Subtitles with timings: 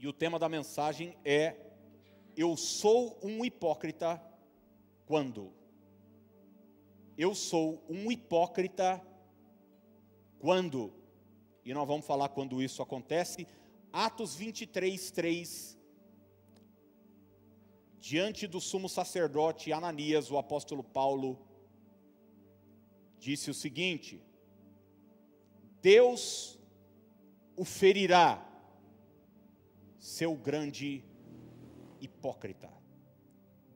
[0.00, 1.56] E o tema da mensagem é:
[2.34, 4.20] Eu sou um hipócrita
[5.04, 5.52] quando?
[7.18, 9.06] Eu sou um hipócrita
[10.38, 10.90] quando?
[11.62, 13.46] E nós vamos falar quando isso acontece.
[13.92, 15.78] Atos 23, 3.
[17.98, 21.38] Diante do sumo sacerdote Ananias, o apóstolo Paulo
[23.18, 24.24] disse o seguinte:
[25.82, 26.58] Deus
[27.54, 28.49] o ferirá,
[30.00, 31.04] seu grande
[32.00, 32.68] hipócrita.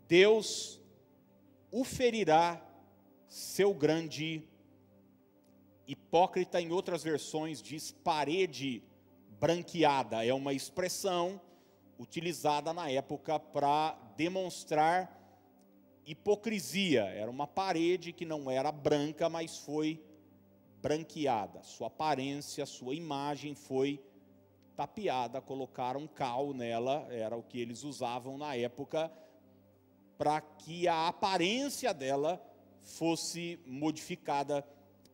[0.09, 0.81] Deus
[1.71, 2.61] o ferirá,
[3.29, 4.43] seu grande
[5.87, 6.61] hipócrita.
[6.61, 8.83] Em outras versões diz parede
[9.39, 10.25] branqueada.
[10.25, 11.41] É uma expressão
[11.99, 15.21] utilizada na época para demonstrar
[16.07, 17.03] hipocrisia.
[17.05, 20.03] Era uma parede que não era branca, mas foi
[20.81, 21.63] branqueada.
[21.63, 24.03] Sua aparência, sua imagem foi
[24.77, 29.11] tapeada, colocaram cal nela, era o que eles usavam na época,
[30.19, 32.45] para que a aparência dela
[32.83, 34.67] fosse modificada.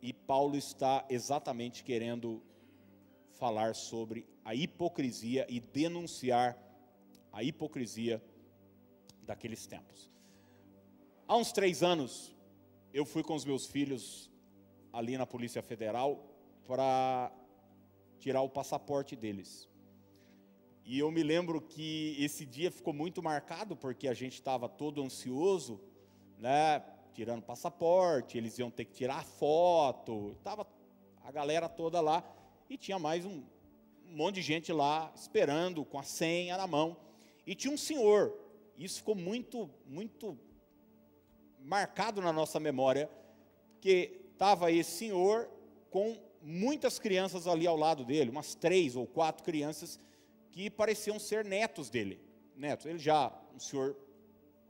[0.02, 2.42] E Paulo está exatamente querendo
[3.32, 6.58] falar sobre a hipocrisia e denunciar
[7.32, 8.22] a hipocrisia
[9.22, 10.10] daqueles tempos.
[11.28, 12.34] Há uns três anos,
[12.92, 14.30] eu fui com os meus filhos
[14.92, 16.26] ali na Polícia Federal
[16.66, 17.30] para
[18.20, 19.68] tirar o passaporte deles.
[20.84, 25.02] E eu me lembro que esse dia ficou muito marcado porque a gente estava todo
[25.02, 25.80] ansioso,
[26.38, 30.66] né, tirando passaporte, eles iam ter que tirar foto, tava
[31.24, 32.24] a galera toda lá
[32.68, 33.42] e tinha mais um,
[34.04, 36.96] monte de gente lá esperando com a senha na mão.
[37.46, 38.36] E tinha um senhor,
[38.76, 40.38] isso ficou muito muito
[41.60, 43.08] marcado na nossa memória,
[43.80, 45.48] que estava esse senhor
[45.90, 49.98] com muitas crianças ali ao lado dele, umas três ou quatro crianças
[50.50, 52.20] que pareciam ser netos dele.
[52.56, 53.94] Netos, ele já, um senhor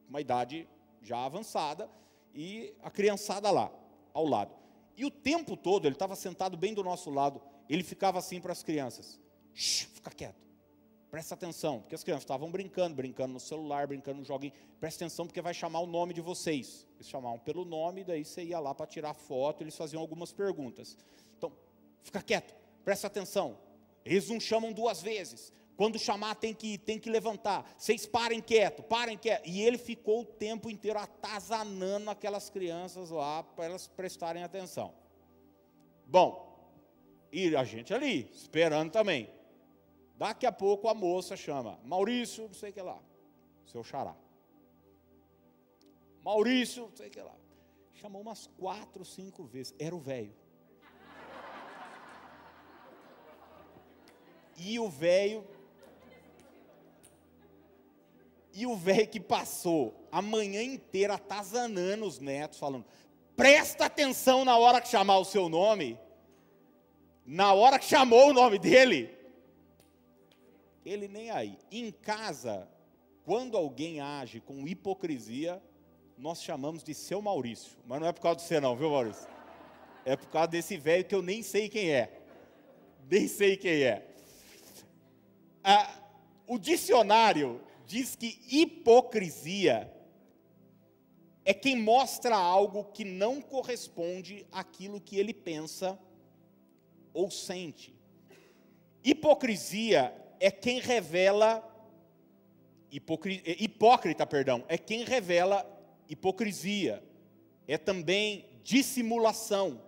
[0.04, 0.68] com uma idade
[1.02, 1.88] já avançada,
[2.34, 3.72] e a criançada lá,
[4.12, 4.54] ao lado.
[4.96, 8.52] E o tempo todo, ele estava sentado bem do nosso lado, ele ficava assim para
[8.52, 9.20] as crianças:
[9.54, 10.49] fica quieto,
[11.10, 15.26] presta atenção, porque as crianças estavam brincando, brincando no celular, brincando no joguinho, presta atenção
[15.26, 16.86] porque vai chamar o nome de vocês.
[16.96, 20.96] Eles chamavam pelo nome, daí você ia lá para tirar foto, eles faziam algumas perguntas.
[21.36, 21.52] Então,
[22.02, 22.54] fica quieto,
[22.84, 23.58] presta atenção.
[24.04, 25.52] Eles não chamam duas vezes.
[25.76, 27.74] Quando chamar, tem que, tem que levantar.
[27.76, 29.46] Vocês parem quieto, parem quieto.
[29.46, 34.92] E ele ficou o tempo inteiro atazanando aquelas crianças lá para elas prestarem atenção.
[36.06, 36.50] Bom,
[37.32, 39.39] e a gente ali, esperando também.
[40.20, 42.98] Daqui a pouco a moça chama, Maurício, não sei o que lá,
[43.64, 44.14] seu xará.
[46.22, 47.34] Maurício, não sei o que lá.
[47.94, 49.74] Chamou umas quatro, cinco vezes.
[49.78, 50.36] Era o velho.
[54.58, 55.42] E o velho.
[58.52, 62.84] E o velho que passou a manhã inteira atazanando os netos, falando:
[63.34, 65.98] presta atenção na hora que chamar o seu nome.
[67.24, 69.18] Na hora que chamou o nome dele,
[70.84, 71.58] ele nem aí.
[71.70, 72.68] Em casa,
[73.24, 75.62] quando alguém age com hipocrisia,
[76.16, 77.78] nós chamamos de seu Maurício.
[77.86, 79.28] Mas não é por causa de você, não, viu, Maurício?
[80.04, 82.20] É por causa desse velho que eu nem sei quem é.
[83.10, 84.06] Nem sei quem é.
[85.62, 86.00] Ah,
[86.46, 89.92] o dicionário diz que hipocrisia
[91.44, 95.98] é quem mostra algo que não corresponde àquilo que ele pensa
[97.12, 97.94] ou sente.
[99.02, 101.62] Hipocrisia é quem revela
[102.90, 105.64] hipocri, é, hipócrita, perdão, é quem revela
[106.08, 107.04] hipocrisia.
[107.68, 109.80] É também dissimulação,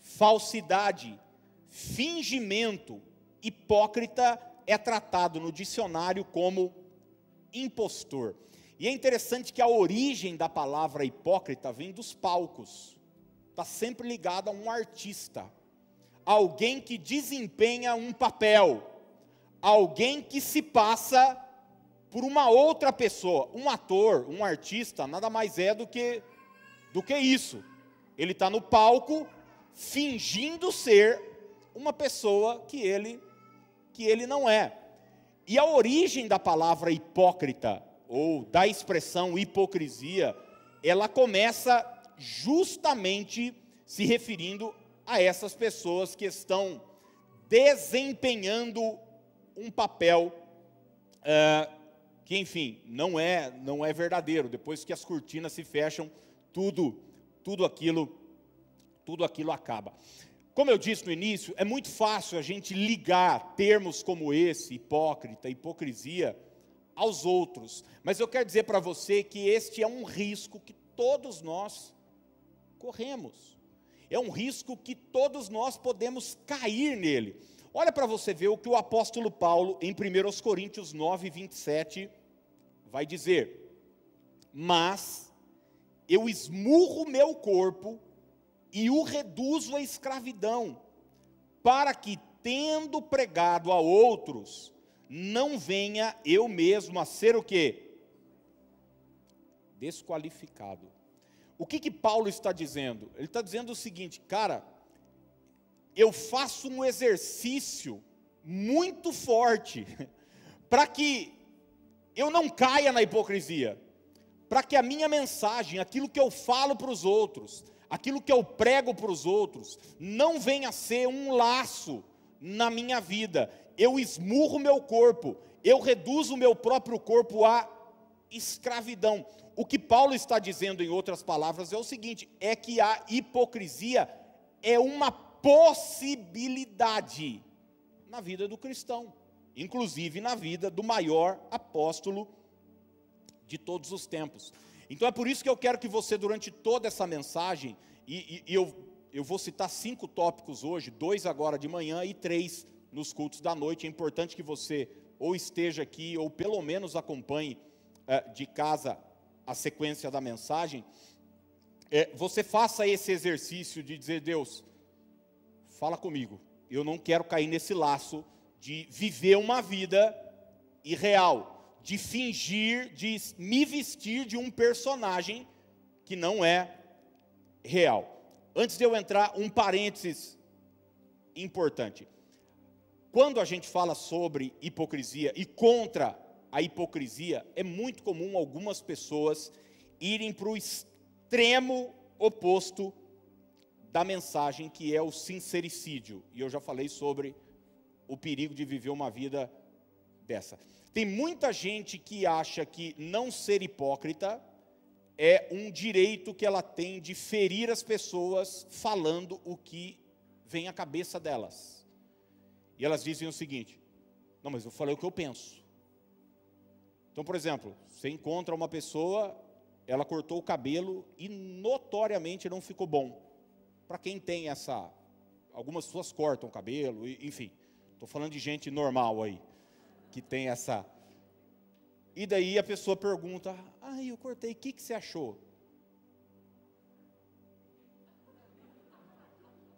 [0.00, 1.18] falsidade,
[1.68, 3.00] fingimento.
[3.40, 6.74] Hipócrita é tratado no dicionário como
[7.52, 8.34] impostor.
[8.78, 12.98] E é interessante que a origem da palavra hipócrita vem dos palcos.
[13.50, 15.48] Está sempre ligada a um artista,
[16.26, 18.93] alguém que desempenha um papel
[19.64, 21.40] alguém que se passa
[22.10, 23.48] por uma outra pessoa.
[23.54, 26.22] Um ator, um artista, nada mais é do que,
[26.92, 27.64] do que isso.
[28.18, 29.26] Ele está no palco
[29.72, 31.18] fingindo ser
[31.74, 33.18] uma pessoa que ele,
[33.94, 34.76] que ele não é.
[35.46, 40.36] E a origem da palavra hipócrita, ou da expressão hipocrisia,
[40.82, 41.84] ela começa
[42.18, 43.54] justamente
[43.86, 44.74] se referindo
[45.06, 46.82] a essas pessoas que estão
[47.48, 48.98] desempenhando
[49.56, 50.32] um papel
[51.20, 51.72] uh,
[52.24, 54.48] que, enfim, não é, não é verdadeiro.
[54.48, 56.10] Depois que as cortinas se fecham,
[56.52, 56.98] tudo,
[57.42, 58.16] tudo aquilo,
[59.04, 59.92] tudo aquilo acaba.
[60.54, 65.48] como eu disse no início, é muito fácil a gente ligar termos como esse, hipócrita,
[65.48, 66.38] hipocrisia,
[66.94, 67.84] aos outros.
[68.02, 71.92] Mas eu quero dizer para você que este é um risco que todos nós
[72.78, 73.56] corremos.
[74.08, 77.36] É um risco que todos nós podemos cair nele.
[77.76, 82.08] Olha para você ver o que o apóstolo Paulo, em 1 Coríntios 9, 27,
[82.86, 83.76] vai dizer:
[84.52, 85.32] Mas
[86.08, 87.98] eu esmurro meu corpo
[88.72, 90.80] e o reduzo à escravidão,
[91.64, 94.72] para que, tendo pregado a outros,
[95.08, 97.96] não venha eu mesmo a ser o quê?
[99.80, 100.86] Desqualificado.
[101.58, 103.10] O que que Paulo está dizendo?
[103.16, 104.64] Ele está dizendo o seguinte, cara,
[105.96, 108.02] eu faço um exercício
[108.42, 109.86] muito forte
[110.68, 111.32] para que
[112.14, 113.80] eu não caia na hipocrisia,
[114.48, 118.42] para que a minha mensagem, aquilo que eu falo para os outros, aquilo que eu
[118.42, 122.04] prego para os outros, não venha a ser um laço
[122.40, 123.50] na minha vida.
[123.76, 127.68] Eu esmurro meu corpo, eu reduzo o meu próprio corpo à
[128.30, 129.24] escravidão.
[129.56, 134.08] O que Paulo está dizendo, em outras palavras, é o seguinte: é que a hipocrisia
[134.62, 135.10] é uma
[135.44, 137.44] possibilidade
[138.08, 139.12] na vida do cristão,
[139.54, 142.26] inclusive na vida do maior apóstolo
[143.46, 144.54] de todos os tempos.
[144.88, 147.76] Então é por isso que eu quero que você, durante toda essa mensagem,
[148.06, 148.74] e, e, e eu,
[149.12, 153.54] eu vou citar cinco tópicos hoje, dois agora de manhã e três nos cultos da
[153.54, 153.86] noite.
[153.86, 154.88] É importante que você
[155.18, 157.58] ou esteja aqui, ou pelo menos acompanhe
[158.06, 158.98] é, de casa
[159.46, 160.82] a sequência da mensagem.
[161.90, 164.64] É, você faça esse exercício de dizer, Deus,
[165.78, 166.40] fala comigo.
[166.70, 168.24] Eu não quero cair nesse laço
[168.60, 170.14] de viver uma vida
[170.82, 171.54] irreal
[171.84, 175.46] de fingir, de me vestir de um personagem
[176.02, 176.78] que não é
[177.62, 178.22] real.
[178.56, 180.38] Antes de eu entrar, um parênteses
[181.36, 182.08] importante.
[183.12, 186.18] Quando a gente fala sobre hipocrisia e contra
[186.50, 189.52] a hipocrisia, é muito comum algumas pessoas
[190.00, 192.94] irem para o extremo oposto
[193.94, 196.20] da mensagem que é o sincericídio.
[196.34, 197.32] E eu já falei sobre
[198.08, 199.48] o perigo de viver uma vida
[200.26, 200.58] dessa.
[200.92, 204.42] Tem muita gente que acha que não ser hipócrita
[205.16, 209.96] é um direito que ela tem de ferir as pessoas falando o que
[210.44, 211.86] vem à cabeça delas.
[212.76, 213.80] E elas dizem o seguinte:
[214.42, 215.64] não, mas eu falei o que eu penso.
[217.12, 219.40] Então, por exemplo, você encontra uma pessoa,
[219.86, 223.23] ela cortou o cabelo e notoriamente não ficou bom.
[223.86, 224.90] Para quem tem essa.
[225.52, 227.50] Algumas pessoas cortam o cabelo, enfim.
[227.92, 229.40] Estou falando de gente normal aí
[230.10, 230.86] que tem essa.
[232.14, 235.36] E daí a pessoa pergunta: Ah, eu cortei, o que, que você achou?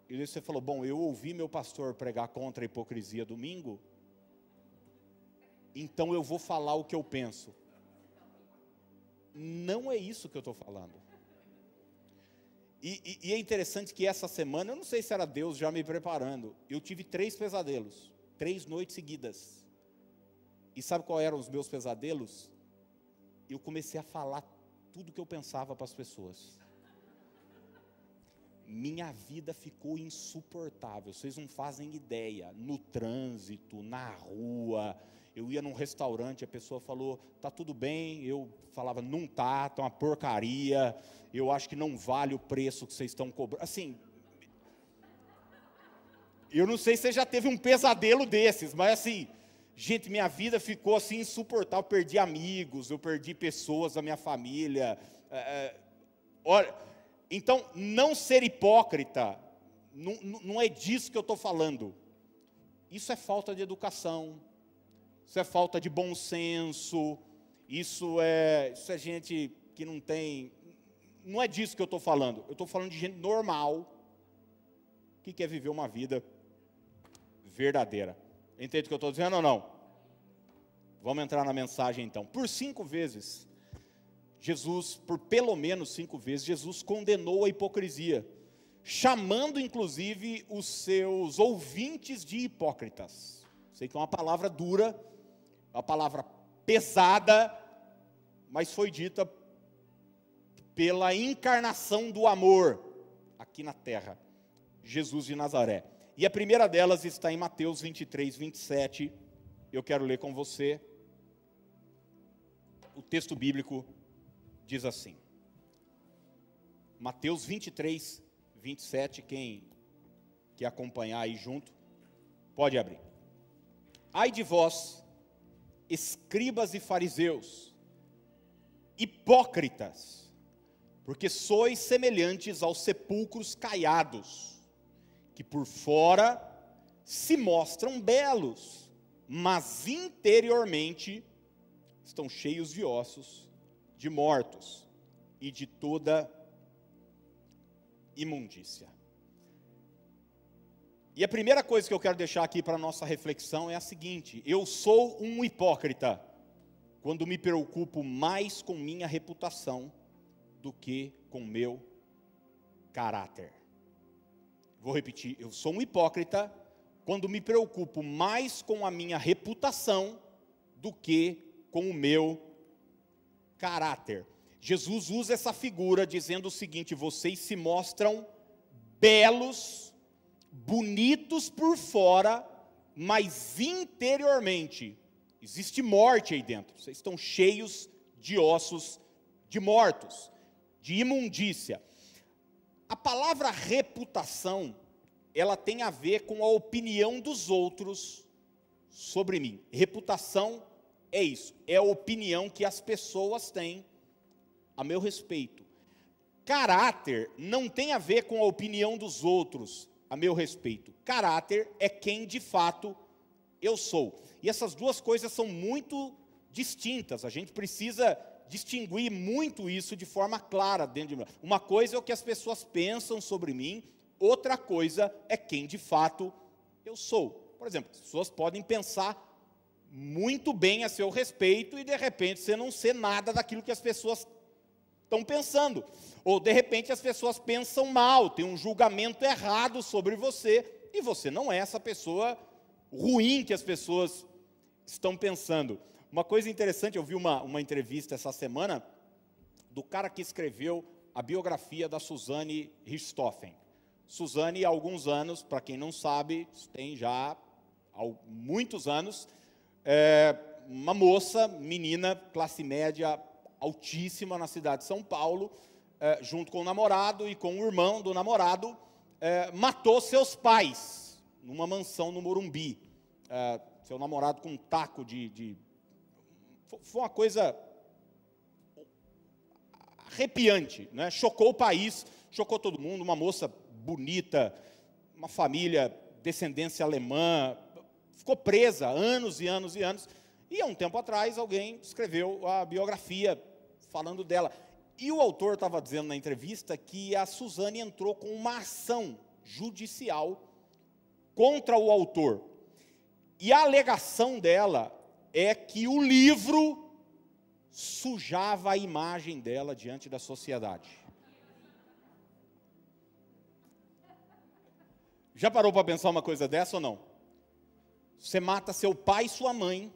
[0.08, 3.80] E daí você falou: Bom, eu ouvi meu pastor pregar contra a hipocrisia domingo,
[5.74, 7.54] então eu vou falar o que eu penso.
[9.34, 11.05] Não é isso que eu estou falando.
[12.82, 15.72] E, e, e, é interessante que essa semana, eu não sei se era Deus já
[15.72, 19.64] me preparando, eu tive três pesadelos, três noites seguidas.
[20.74, 22.50] E sabe qual eram os meus pesadelos?
[23.48, 24.42] Eu comecei a falar
[24.92, 26.58] tudo que eu pensava para as pessoas.
[28.66, 32.52] Minha vida ficou insuportável, vocês não fazem ideia.
[32.52, 34.98] No trânsito, na rua,
[35.36, 39.82] eu ia num restaurante, a pessoa falou, tá tudo bem, eu falava, não tá, tá
[39.82, 40.96] uma porcaria,
[41.32, 43.62] eu acho que não vale o preço que vocês estão cobrando.
[43.62, 43.96] Assim,
[46.50, 49.28] eu não sei se você já teve um pesadelo desses, mas assim,
[49.78, 51.80] Gente, minha vida ficou assim insuportável.
[51.80, 54.98] Eu perdi amigos, eu perdi pessoas da minha família.
[55.30, 55.76] É, é
[56.42, 56.74] olha,
[57.30, 59.38] então, não ser hipócrita,
[59.92, 61.94] não, não é disso que eu estou falando.
[62.90, 64.40] Isso é falta de educação,
[65.26, 67.18] isso é falta de bom senso,
[67.68, 70.52] isso é, isso é gente que não tem.
[71.24, 72.44] Não é disso que eu estou falando.
[72.46, 73.92] Eu estou falando de gente normal
[75.22, 76.22] que quer viver uma vida
[77.44, 78.16] verdadeira.
[78.58, 79.66] Entende o que eu estou dizendo ou não?
[81.02, 82.24] Vamos entrar na mensagem então.
[82.24, 83.46] Por cinco vezes,
[84.40, 88.26] Jesus, por pelo menos cinco vezes, Jesus condenou a hipocrisia,
[88.82, 93.44] chamando inclusive os seus ouvintes de hipócritas.
[93.72, 94.98] Sei que é uma palavra dura,
[95.76, 96.24] uma palavra
[96.64, 97.54] pesada,
[98.50, 99.30] mas foi dita
[100.74, 102.82] pela encarnação do amor
[103.38, 104.18] aqui na terra,
[104.82, 105.84] Jesus de Nazaré.
[106.16, 109.12] E a primeira delas está em Mateus 23, 27.
[109.70, 110.80] Eu quero ler com você.
[112.94, 113.84] O texto bíblico
[114.66, 115.14] diz assim.
[116.98, 118.22] Mateus 23,
[118.62, 119.20] 27.
[119.20, 119.62] Quem
[120.56, 121.70] quer acompanhar aí junto,
[122.54, 122.98] pode abrir.
[124.10, 125.04] Ai de vós,
[125.88, 127.74] escribas e fariseus,
[128.98, 130.30] hipócritas,
[131.04, 134.60] porque sois semelhantes aos sepulcros caiados,
[135.34, 136.42] que por fora
[137.04, 138.90] se mostram belos,
[139.28, 141.24] mas interiormente
[142.04, 143.48] estão cheios de ossos,
[143.96, 144.88] de mortos
[145.40, 146.30] e de toda
[148.16, 148.95] imundícia.
[151.18, 153.80] E a primeira coisa que eu quero deixar aqui para a nossa reflexão é a
[153.80, 156.20] seguinte: eu sou um hipócrita
[157.00, 159.90] quando me preocupo mais com minha reputação
[160.60, 161.82] do que com meu
[162.92, 163.50] caráter.
[164.78, 166.52] Vou repetir: eu sou um hipócrita
[167.06, 170.20] quando me preocupo mais com a minha reputação
[170.76, 171.38] do que
[171.70, 172.38] com o meu
[173.56, 174.26] caráter.
[174.60, 178.26] Jesus usa essa figura dizendo o seguinte: vocês se mostram
[179.00, 179.85] belos,
[180.64, 182.46] bonitos por fora,
[182.94, 184.98] mas interiormente
[185.42, 186.74] existe morte aí dentro.
[186.80, 188.98] Vocês estão cheios de ossos
[189.48, 190.30] de mortos,
[190.80, 191.82] de imundícia.
[192.88, 194.74] A palavra reputação,
[195.34, 198.26] ela tem a ver com a opinião dos outros
[198.88, 199.60] sobre mim.
[199.70, 200.62] Reputação
[201.12, 203.84] é isso, é a opinião que as pessoas têm
[204.76, 205.64] a meu respeito.
[206.44, 210.92] Caráter não tem a ver com a opinião dos outros a meu respeito.
[211.04, 212.96] Caráter é quem de fato
[213.60, 214.18] eu sou.
[214.42, 216.14] E essas duas coisas são muito
[216.50, 217.24] distintas.
[217.24, 221.24] A gente precisa distinguir muito isso de forma clara dentro de mim.
[221.42, 223.82] Uma coisa é o que as pessoas pensam sobre mim,
[224.18, 226.32] outra coisa é quem de fato
[226.84, 227.30] eu sou.
[227.58, 229.22] Por exemplo, as pessoas podem pensar
[229.90, 233.80] muito bem a seu respeito e de repente você não ser nada daquilo que as
[233.80, 234.26] pessoas
[235.06, 235.84] estão pensando.
[236.24, 241.30] Ou de repente as pessoas pensam mal, tem um julgamento errado sobre você e você
[241.30, 242.36] não é essa pessoa
[242.92, 244.26] ruim que as pessoas
[244.84, 245.80] estão pensando.
[246.10, 248.84] Uma coisa interessante, eu vi uma, uma entrevista essa semana
[249.70, 250.84] do cara que escreveu
[251.14, 253.54] a biografia da Suzane Richthofen.
[254.06, 257.36] Suzane, há alguns anos, para quem não sabe, tem já
[258.26, 259.28] muitos anos,
[259.84, 260.36] é
[260.68, 263.20] uma moça, menina, classe média
[263.60, 265.50] altíssima na cidade de São Paulo,
[265.98, 268.76] é, junto com o namorado e com o irmão do namorado,
[269.20, 272.78] é, matou seus pais numa mansão no Morumbi.
[273.28, 275.56] É, seu namorado com um taco de, de.
[276.82, 277.56] Foi uma coisa
[280.12, 281.10] arrepiante, né?
[281.10, 283.02] chocou o país, chocou todo mundo.
[283.02, 283.48] Uma moça
[283.84, 284.52] bonita,
[285.16, 287.56] uma família, descendência alemã,
[288.16, 290.08] ficou presa anos e anos e anos.
[290.50, 293.42] E há um tempo atrás alguém escreveu a biografia
[293.90, 294.52] falando dela.
[294.98, 300.42] E o autor estava dizendo na entrevista que a Suzane entrou com uma ação judicial
[301.34, 302.42] contra o autor.
[303.38, 304.92] E a alegação dela
[305.32, 306.90] é que o livro
[307.70, 310.88] sujava a imagem dela diante da sociedade.
[315.34, 316.98] Já parou para pensar uma coisa dessa ou não?
[318.18, 319.92] Você mata seu pai e sua mãe.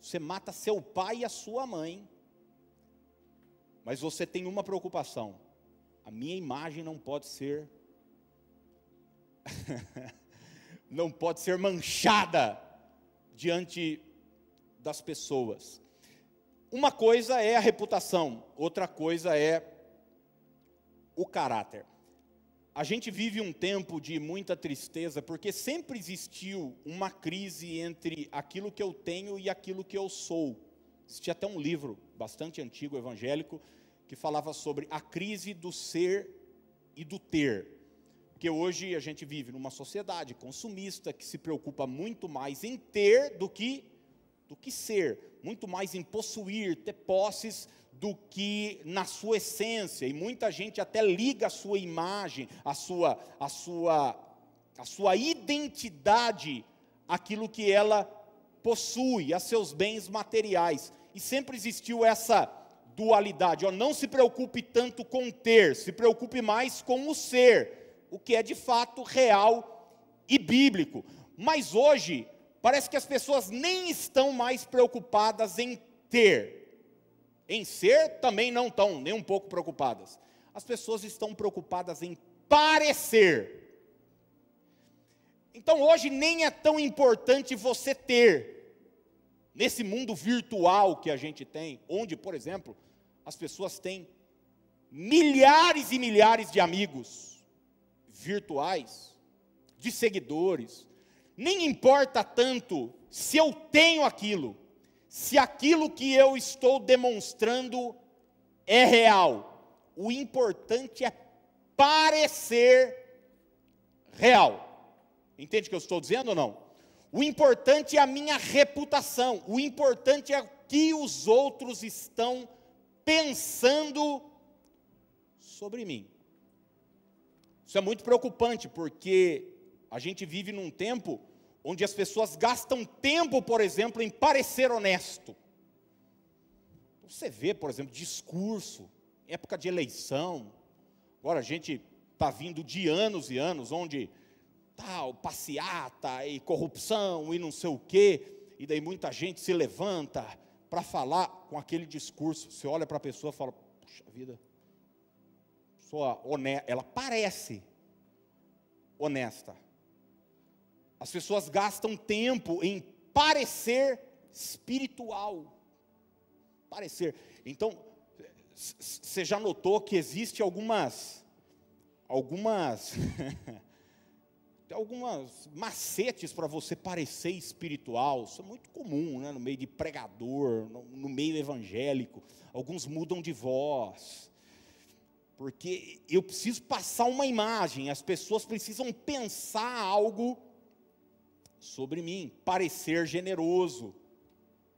[0.00, 2.08] Você mata seu pai e a sua mãe.
[3.84, 5.40] Mas você tem uma preocupação:
[6.04, 7.68] a minha imagem não pode ser
[10.90, 12.60] não pode ser manchada
[13.34, 14.02] diante
[14.78, 15.82] das pessoas.
[16.70, 19.74] Uma coisa é a reputação, outra coisa é
[21.16, 21.86] o caráter
[22.78, 28.70] a gente vive um tempo de muita tristeza, porque sempre existiu uma crise entre aquilo
[28.70, 30.56] que eu tenho e aquilo que eu sou.
[31.04, 33.60] Existia até um livro bastante antigo, evangélico,
[34.06, 36.30] que falava sobre a crise do ser
[36.94, 37.66] e do ter.
[38.32, 43.38] Porque hoje a gente vive numa sociedade consumista que se preocupa muito mais em ter
[43.38, 43.86] do que
[44.48, 47.68] do que ser, muito mais em possuir, ter posses
[48.00, 53.18] do que na sua essência, e muita gente até liga a sua imagem, a sua,
[53.40, 54.16] a sua,
[54.76, 56.64] a sua identidade
[57.08, 58.04] àquilo que ela
[58.62, 60.92] possui, a seus bens materiais.
[61.14, 62.50] E sempre existiu essa
[62.94, 63.66] dualidade.
[63.66, 68.36] Ó, não se preocupe tanto com ter, se preocupe mais com o ser, o que
[68.36, 69.96] é de fato real
[70.28, 71.04] e bíblico.
[71.36, 72.28] Mas hoje,
[72.60, 76.57] parece que as pessoas nem estão mais preocupadas em ter,
[77.48, 80.18] em ser, também não estão nem um pouco preocupadas.
[80.52, 82.16] As pessoas estão preocupadas em
[82.48, 83.58] parecer.
[85.54, 88.74] Então hoje nem é tão importante você ter,
[89.54, 92.76] nesse mundo virtual que a gente tem, onde, por exemplo,
[93.24, 94.08] as pessoas têm
[94.90, 97.44] milhares e milhares de amigos
[98.08, 99.14] virtuais,
[99.78, 100.86] de seguidores,
[101.36, 104.56] nem importa tanto se eu tenho aquilo,
[105.18, 107.92] se aquilo que eu estou demonstrando
[108.64, 109.90] é real.
[109.96, 111.12] O importante é
[111.76, 112.96] parecer
[114.12, 114.94] real.
[115.36, 116.56] Entende o que eu estou dizendo ou não?
[117.10, 122.48] O importante é a minha reputação, o importante é o que os outros estão
[123.04, 124.22] pensando
[125.40, 126.08] sobre mim.
[127.66, 129.48] Isso é muito preocupante, porque
[129.90, 131.20] a gente vive num tempo
[131.70, 135.36] onde as pessoas gastam tempo, por exemplo, em parecer honesto.
[137.06, 138.88] Você vê, por exemplo, discurso,
[139.26, 140.50] época de eleição.
[141.20, 141.78] Agora a gente
[142.14, 144.08] está vindo de anos e anos onde
[144.74, 150.26] tal, passeata e corrupção e não sei o quê, e daí muita gente se levanta
[150.70, 152.50] para falar com aquele discurso.
[152.50, 154.40] Você olha para a pessoa e fala: puxa vida,
[155.76, 157.62] pessoa honesta, ela parece
[158.98, 159.67] honesta.
[160.98, 162.80] As pessoas gastam tempo em
[163.12, 164.00] parecer
[164.32, 165.56] espiritual.
[166.68, 167.14] Parecer.
[167.46, 167.76] Então,
[168.54, 171.24] você já notou que existe algumas
[172.08, 172.94] algumas
[174.72, 178.24] algumas macetes para você parecer espiritual.
[178.24, 179.32] Isso é muito comum, né?
[179.32, 182.22] no meio de pregador, no, no meio evangélico.
[182.52, 184.30] Alguns mudam de voz.
[185.36, 190.36] Porque eu preciso passar uma imagem, as pessoas precisam pensar algo
[191.58, 193.94] sobre mim, parecer generoso.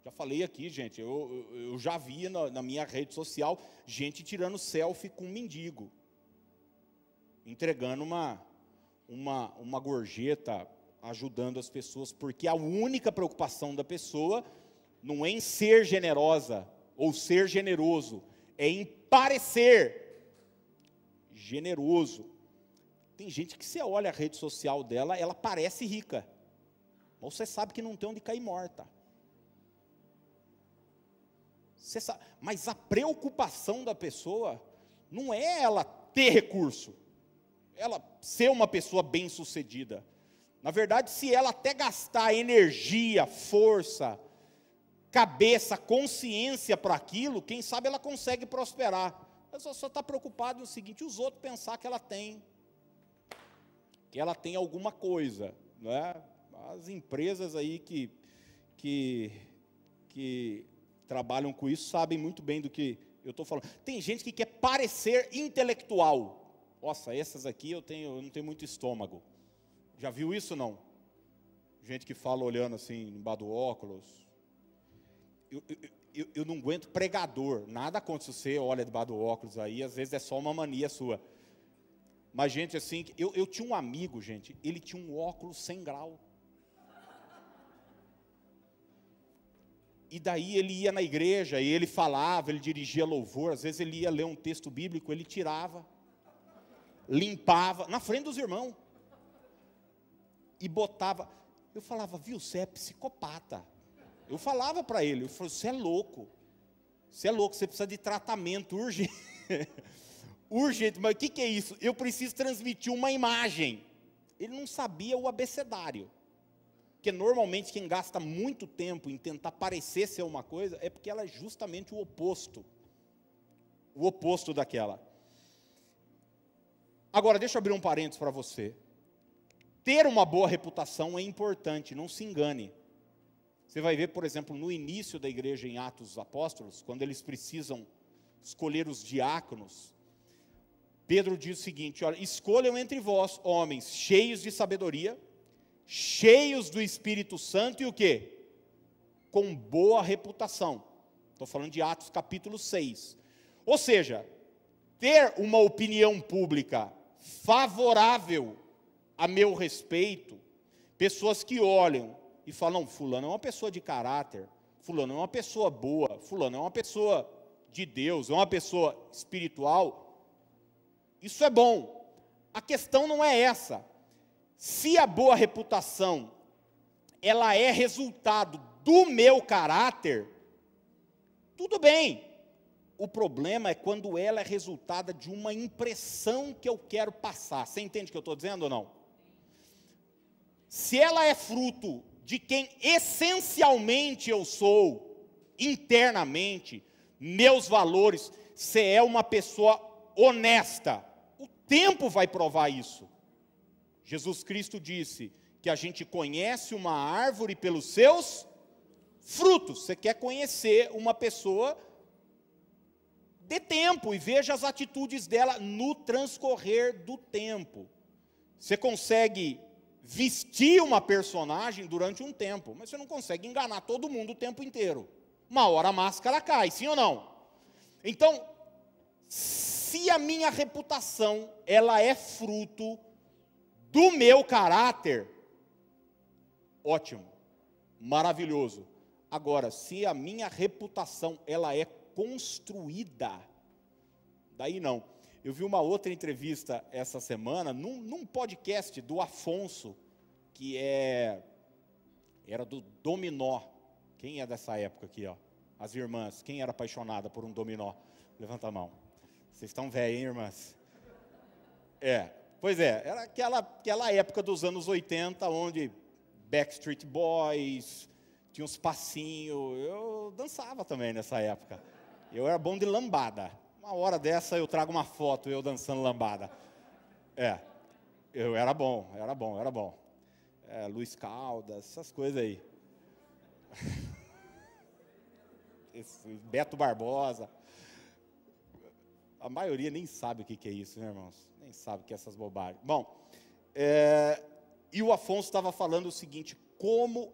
[0.04, 4.56] Já falei aqui, gente, eu, eu já vi na, na minha rede social gente tirando
[4.58, 5.90] selfie com um mendigo,
[7.44, 8.40] entregando uma,
[9.08, 10.66] uma, uma gorjeta,
[11.02, 14.44] ajudando as pessoas, porque a única preocupação da pessoa
[15.02, 18.22] não é em ser generosa ou ser generoso,
[18.56, 20.22] é em parecer
[21.34, 22.26] generoso.
[23.16, 26.26] Tem gente que você olha a rede social dela, ela parece rica.
[27.20, 28.86] Mas você sabe que não tem onde cair morta.
[31.76, 34.62] Sabe, mas a preocupação da pessoa
[35.10, 36.94] não é ela ter recurso,
[37.76, 40.04] ela ser uma pessoa bem-sucedida.
[40.62, 44.20] Na verdade, se ela até gastar energia, força,
[45.10, 49.28] cabeça, consciência para aquilo, quem sabe ela consegue prosperar.
[49.50, 52.42] Mas só está preocupado no seguinte: os outros pensar que ela tem,
[54.10, 56.14] que ela tem alguma coisa, não é?
[56.68, 58.10] As empresas aí que,
[58.76, 59.32] que,
[60.08, 60.64] que
[61.08, 63.68] trabalham com isso sabem muito bem do que eu estou falando.
[63.84, 66.36] Tem gente que quer parecer intelectual.
[66.82, 69.22] Nossa, essas aqui eu, tenho, eu não tenho muito estômago.
[69.98, 70.78] Já viu isso não?
[71.82, 74.04] Gente que fala olhando assim, embaixo do óculos.
[75.50, 75.76] Eu, eu,
[76.14, 77.66] eu, eu, não aguento pregador.
[77.66, 80.88] Nada contra se você olha debaixo do óculos aí, às vezes é só uma mania
[80.88, 81.20] sua.
[82.32, 86.18] Mas, gente, assim, eu, eu tinha um amigo, gente, ele tinha um óculos sem grau.
[90.10, 94.00] E daí ele ia na igreja e ele falava, ele dirigia louvor, às vezes ele
[94.00, 95.86] ia ler um texto bíblico, ele tirava,
[97.08, 98.74] limpava, na frente dos irmãos,
[100.60, 101.30] e botava.
[101.72, 103.64] Eu falava, viu, você é psicopata.
[104.28, 106.28] Eu falava para ele, eu falei, você é louco,
[107.10, 109.12] você é louco, você precisa de tratamento urgente.
[110.50, 111.76] urgente, mas o que, que é isso?
[111.80, 113.84] Eu preciso transmitir uma imagem.
[114.40, 116.10] Ele não sabia o abecedário.
[117.00, 121.22] Porque normalmente quem gasta muito tempo em tentar parecer ser uma coisa é porque ela
[121.22, 122.62] é justamente o oposto.
[123.94, 125.00] O oposto daquela.
[127.10, 128.76] Agora, deixa eu abrir um parênteses para você.
[129.82, 132.70] Ter uma boa reputação é importante, não se engane.
[133.66, 137.22] Você vai ver, por exemplo, no início da igreja em Atos dos Apóstolos, quando eles
[137.22, 137.86] precisam
[138.42, 139.94] escolher os diáconos,
[141.06, 145.18] Pedro diz o seguinte: olha, escolham entre vós homens cheios de sabedoria,
[145.92, 148.38] cheios do Espírito Santo e o que?
[149.32, 150.84] Com boa reputação.
[151.32, 153.16] Estou falando de Atos capítulo 6.
[153.66, 154.24] Ou seja,
[155.00, 158.56] ter uma opinião pública favorável
[159.18, 160.40] a meu respeito,
[160.96, 164.48] pessoas que olham e falam: Fulano é uma pessoa de caráter,
[164.78, 167.28] Fulano é uma pessoa boa, Fulano é uma pessoa
[167.72, 170.24] de Deus, é uma pessoa espiritual.
[171.20, 172.08] Isso é bom.
[172.54, 173.89] A questão não é essa.
[174.60, 176.30] Se a boa reputação
[177.22, 180.28] ela é resultado do meu caráter,
[181.56, 182.22] tudo bem.
[182.98, 187.66] O problema é quando ela é resultada de uma impressão que eu quero passar.
[187.66, 188.90] Você entende o que eu estou dizendo ou não?
[190.68, 195.26] Se ela é fruto de quem essencialmente eu sou,
[195.58, 196.84] internamente,
[197.18, 199.80] meus valores, você é uma pessoa
[200.14, 201.02] honesta.
[201.38, 203.08] O tempo vai provar isso.
[204.10, 208.44] Jesus Cristo disse que a gente conhece uma árvore pelos seus
[209.20, 209.84] frutos.
[209.84, 211.78] Você quer conhecer uma pessoa,
[213.42, 217.88] dê tempo e veja as atitudes dela no transcorrer do tempo.
[218.58, 219.60] Você consegue
[220.02, 224.60] vestir uma personagem durante um tempo, mas você não consegue enganar todo mundo o tempo
[224.60, 225.08] inteiro.
[225.48, 227.30] Uma hora a máscara cai, sim ou não?
[228.02, 228.44] Então,
[229.28, 232.98] se a minha reputação ela é fruto
[233.90, 235.28] do meu caráter,
[236.84, 237.24] ótimo,
[238.00, 238.86] maravilhoso.
[239.30, 243.32] Agora, se a minha reputação ela é construída,
[244.56, 245.02] daí não.
[245.42, 249.96] Eu vi uma outra entrevista essa semana num, num podcast do Afonso,
[250.52, 251.42] que é
[252.46, 253.62] era do dominó.
[254.18, 255.36] Quem é dessa época aqui, ó?
[255.78, 256.42] As irmãs.
[256.42, 257.94] Quem era apaixonada por um dominó?
[258.38, 258.90] Levanta a mão.
[259.52, 260.76] Vocês estão velhos, hein, irmãs?
[262.00, 262.39] É.
[262.60, 265.90] Pois é, era aquela, aquela época dos anos 80, onde
[266.50, 268.06] Backstreet Boys,
[268.52, 269.78] tinha uns passinhos.
[269.78, 271.82] Eu dançava também nessa época.
[272.30, 273.50] Eu era bom de lambada.
[273.78, 276.50] Uma hora dessa eu trago uma foto eu dançando lambada.
[277.34, 277.58] É,
[278.34, 279.98] eu era bom, era bom, era bom.
[280.68, 282.60] É, Luiz Caldas, essas coisas aí.
[285.94, 287.48] Esse Beto Barbosa.
[289.40, 291.49] A maioria nem sabe o que é isso, né, irmãos?
[291.70, 292.82] Nem sabe que é essas bobagens.
[292.82, 293.16] Bom,
[293.72, 294.42] é,
[294.92, 297.32] e o Afonso estava falando o seguinte: como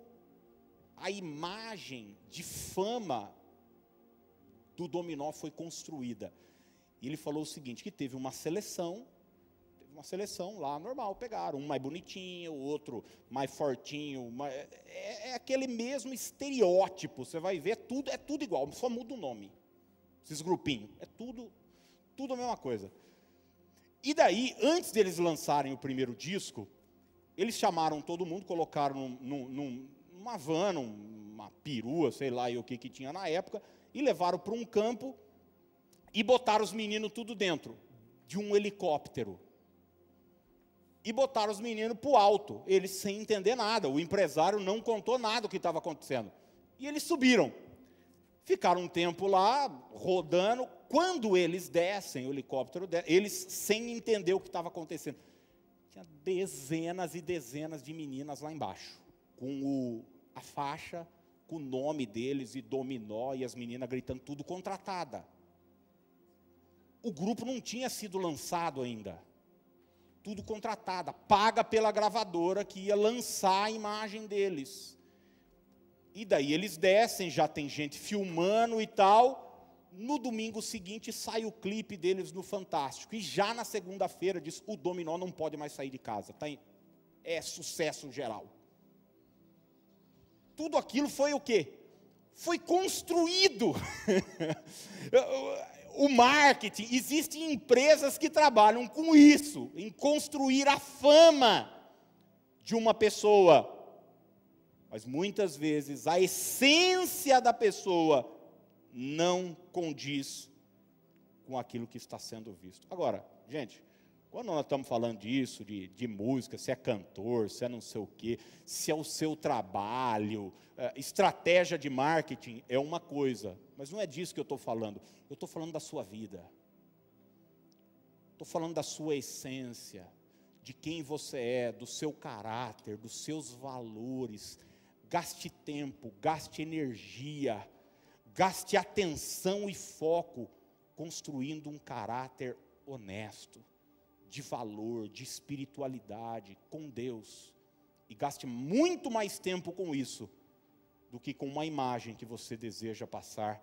[0.95, 3.35] a imagem de fama
[4.77, 6.31] do dominó foi construída.
[7.01, 9.07] E ele falou o seguinte: que teve uma seleção,
[9.79, 15.31] teve uma seleção lá normal, pegaram um mais bonitinho, o outro mais fortinho, mais, é,
[15.31, 17.25] é, aquele mesmo estereótipo.
[17.25, 19.51] Você vai ver, é tudo é tudo igual, só muda o nome.
[20.23, 21.51] Esses grupinhos, é tudo,
[22.15, 22.93] tudo a mesma coisa.
[24.07, 26.69] E daí, antes deles lançarem o primeiro disco,
[27.37, 32.63] eles chamaram todo mundo, colocaram num, num, numa van, uma perua, sei lá e o
[32.63, 33.61] que, que tinha na época,
[33.93, 35.17] e levaram para um campo
[36.15, 37.77] e botaram os meninos tudo dentro
[38.29, 39.41] de um helicóptero.
[41.05, 43.89] E botaram os meninos para o alto, eles sem entender nada.
[43.89, 46.31] O empresário não contou nada do que estava acontecendo.
[46.79, 47.53] E eles subiram.
[48.47, 50.67] Ficaram um tempo lá, rodando.
[50.89, 55.19] Quando eles descem, o helicóptero, desce, eles sem entender o que estava acontecendo
[55.97, 59.01] tinha dezenas e dezenas de meninas lá embaixo,
[59.37, 60.05] com o,
[60.35, 61.09] a faixa,
[61.47, 65.27] com o nome deles e dominó, e as meninas gritando tudo contratada.
[67.03, 69.19] O grupo não tinha sido lançado ainda.
[70.23, 74.96] Tudo contratada, paga pela gravadora que ia lançar a imagem deles.
[76.17, 79.47] E daí eles descem, já tem gente filmando e tal
[79.97, 83.15] no domingo seguinte sai o clipe deles no Fantástico.
[83.15, 86.33] E já na segunda-feira diz: o dominó não pode mais sair de casa.
[86.33, 86.59] Tá em,
[87.25, 88.47] é sucesso geral.
[90.55, 91.73] Tudo aquilo foi o quê?
[92.35, 93.75] Foi construído.
[95.97, 101.73] o marketing, existem empresas que trabalham com isso, em construir a fama
[102.63, 103.73] de uma pessoa.
[104.97, 108.27] Mas muitas vezes a essência da pessoa
[108.91, 110.49] não condiz
[111.45, 112.87] com aquilo que está sendo visto.
[112.89, 113.83] Agora, gente,
[114.31, 118.01] quando nós estamos falando disso, de, de música, se é cantor, se é não sei
[118.01, 123.91] o quê, se é o seu trabalho, é, estratégia de marketing é uma coisa, mas
[123.91, 124.99] não é disso que eu estou falando.
[125.29, 126.43] Eu estou falando da sua vida.
[128.33, 130.11] Estou falando da sua essência,
[130.63, 134.59] de quem você é, do seu caráter, dos seus valores.
[135.09, 137.67] Gaste tempo, gaste energia
[138.37, 140.47] Gaste atenção e foco
[140.95, 143.65] construindo um caráter honesto,
[144.29, 147.55] de valor, de espiritualidade com Deus.
[148.11, 150.29] E gaste muito mais tempo com isso
[151.11, 153.59] do que com uma imagem que você deseja passar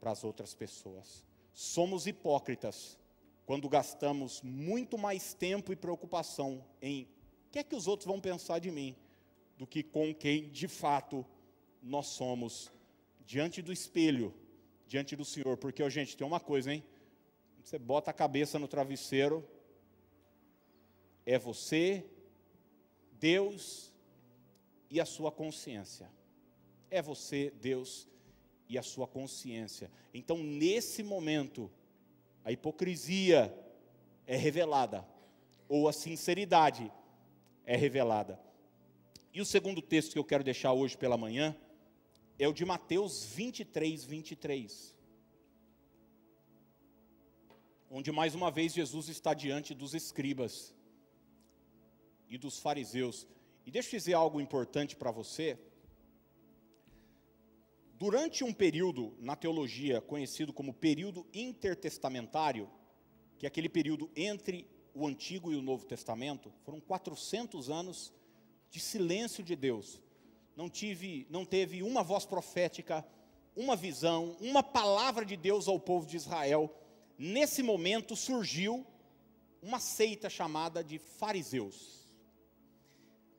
[0.00, 1.24] para as outras pessoas.
[1.52, 2.98] Somos hipócritas
[3.46, 7.04] quando gastamos muito mais tempo e preocupação em
[7.46, 8.96] o que é que os outros vão pensar de mim,
[9.62, 11.24] do que com quem de fato
[11.80, 12.72] nós somos
[13.24, 14.34] diante do espelho,
[14.88, 16.82] diante do Senhor, porque, gente, tem uma coisa, hein?
[17.62, 19.48] Você bota a cabeça no travesseiro,
[21.24, 22.04] é você,
[23.20, 23.92] Deus
[24.90, 26.10] e a sua consciência.
[26.90, 28.08] É você, Deus
[28.68, 29.92] e a sua consciência.
[30.12, 31.70] Então, nesse momento,
[32.44, 33.56] a hipocrisia
[34.26, 35.06] é revelada,
[35.68, 36.92] ou a sinceridade
[37.64, 38.40] é revelada.
[39.34, 41.56] E o segundo texto que eu quero deixar hoje pela manhã
[42.38, 44.94] é o de Mateus 23, 23.
[47.90, 50.74] Onde mais uma vez Jesus está diante dos escribas.
[52.28, 53.26] e dos fariseus.
[53.66, 55.58] E deixa eu dizer algo importante para você.
[57.98, 62.70] Durante um período na teologia conhecido como período intertestamentário,
[63.38, 68.12] que é aquele período entre o Antigo e o Novo Testamento, foram 400 anos
[68.72, 70.00] de silêncio de Deus.
[70.56, 73.06] Não tive, não teve uma voz profética,
[73.54, 76.74] uma visão, uma palavra de Deus ao povo de Israel.
[77.18, 78.84] Nesse momento surgiu
[79.62, 82.02] uma seita chamada de fariseus.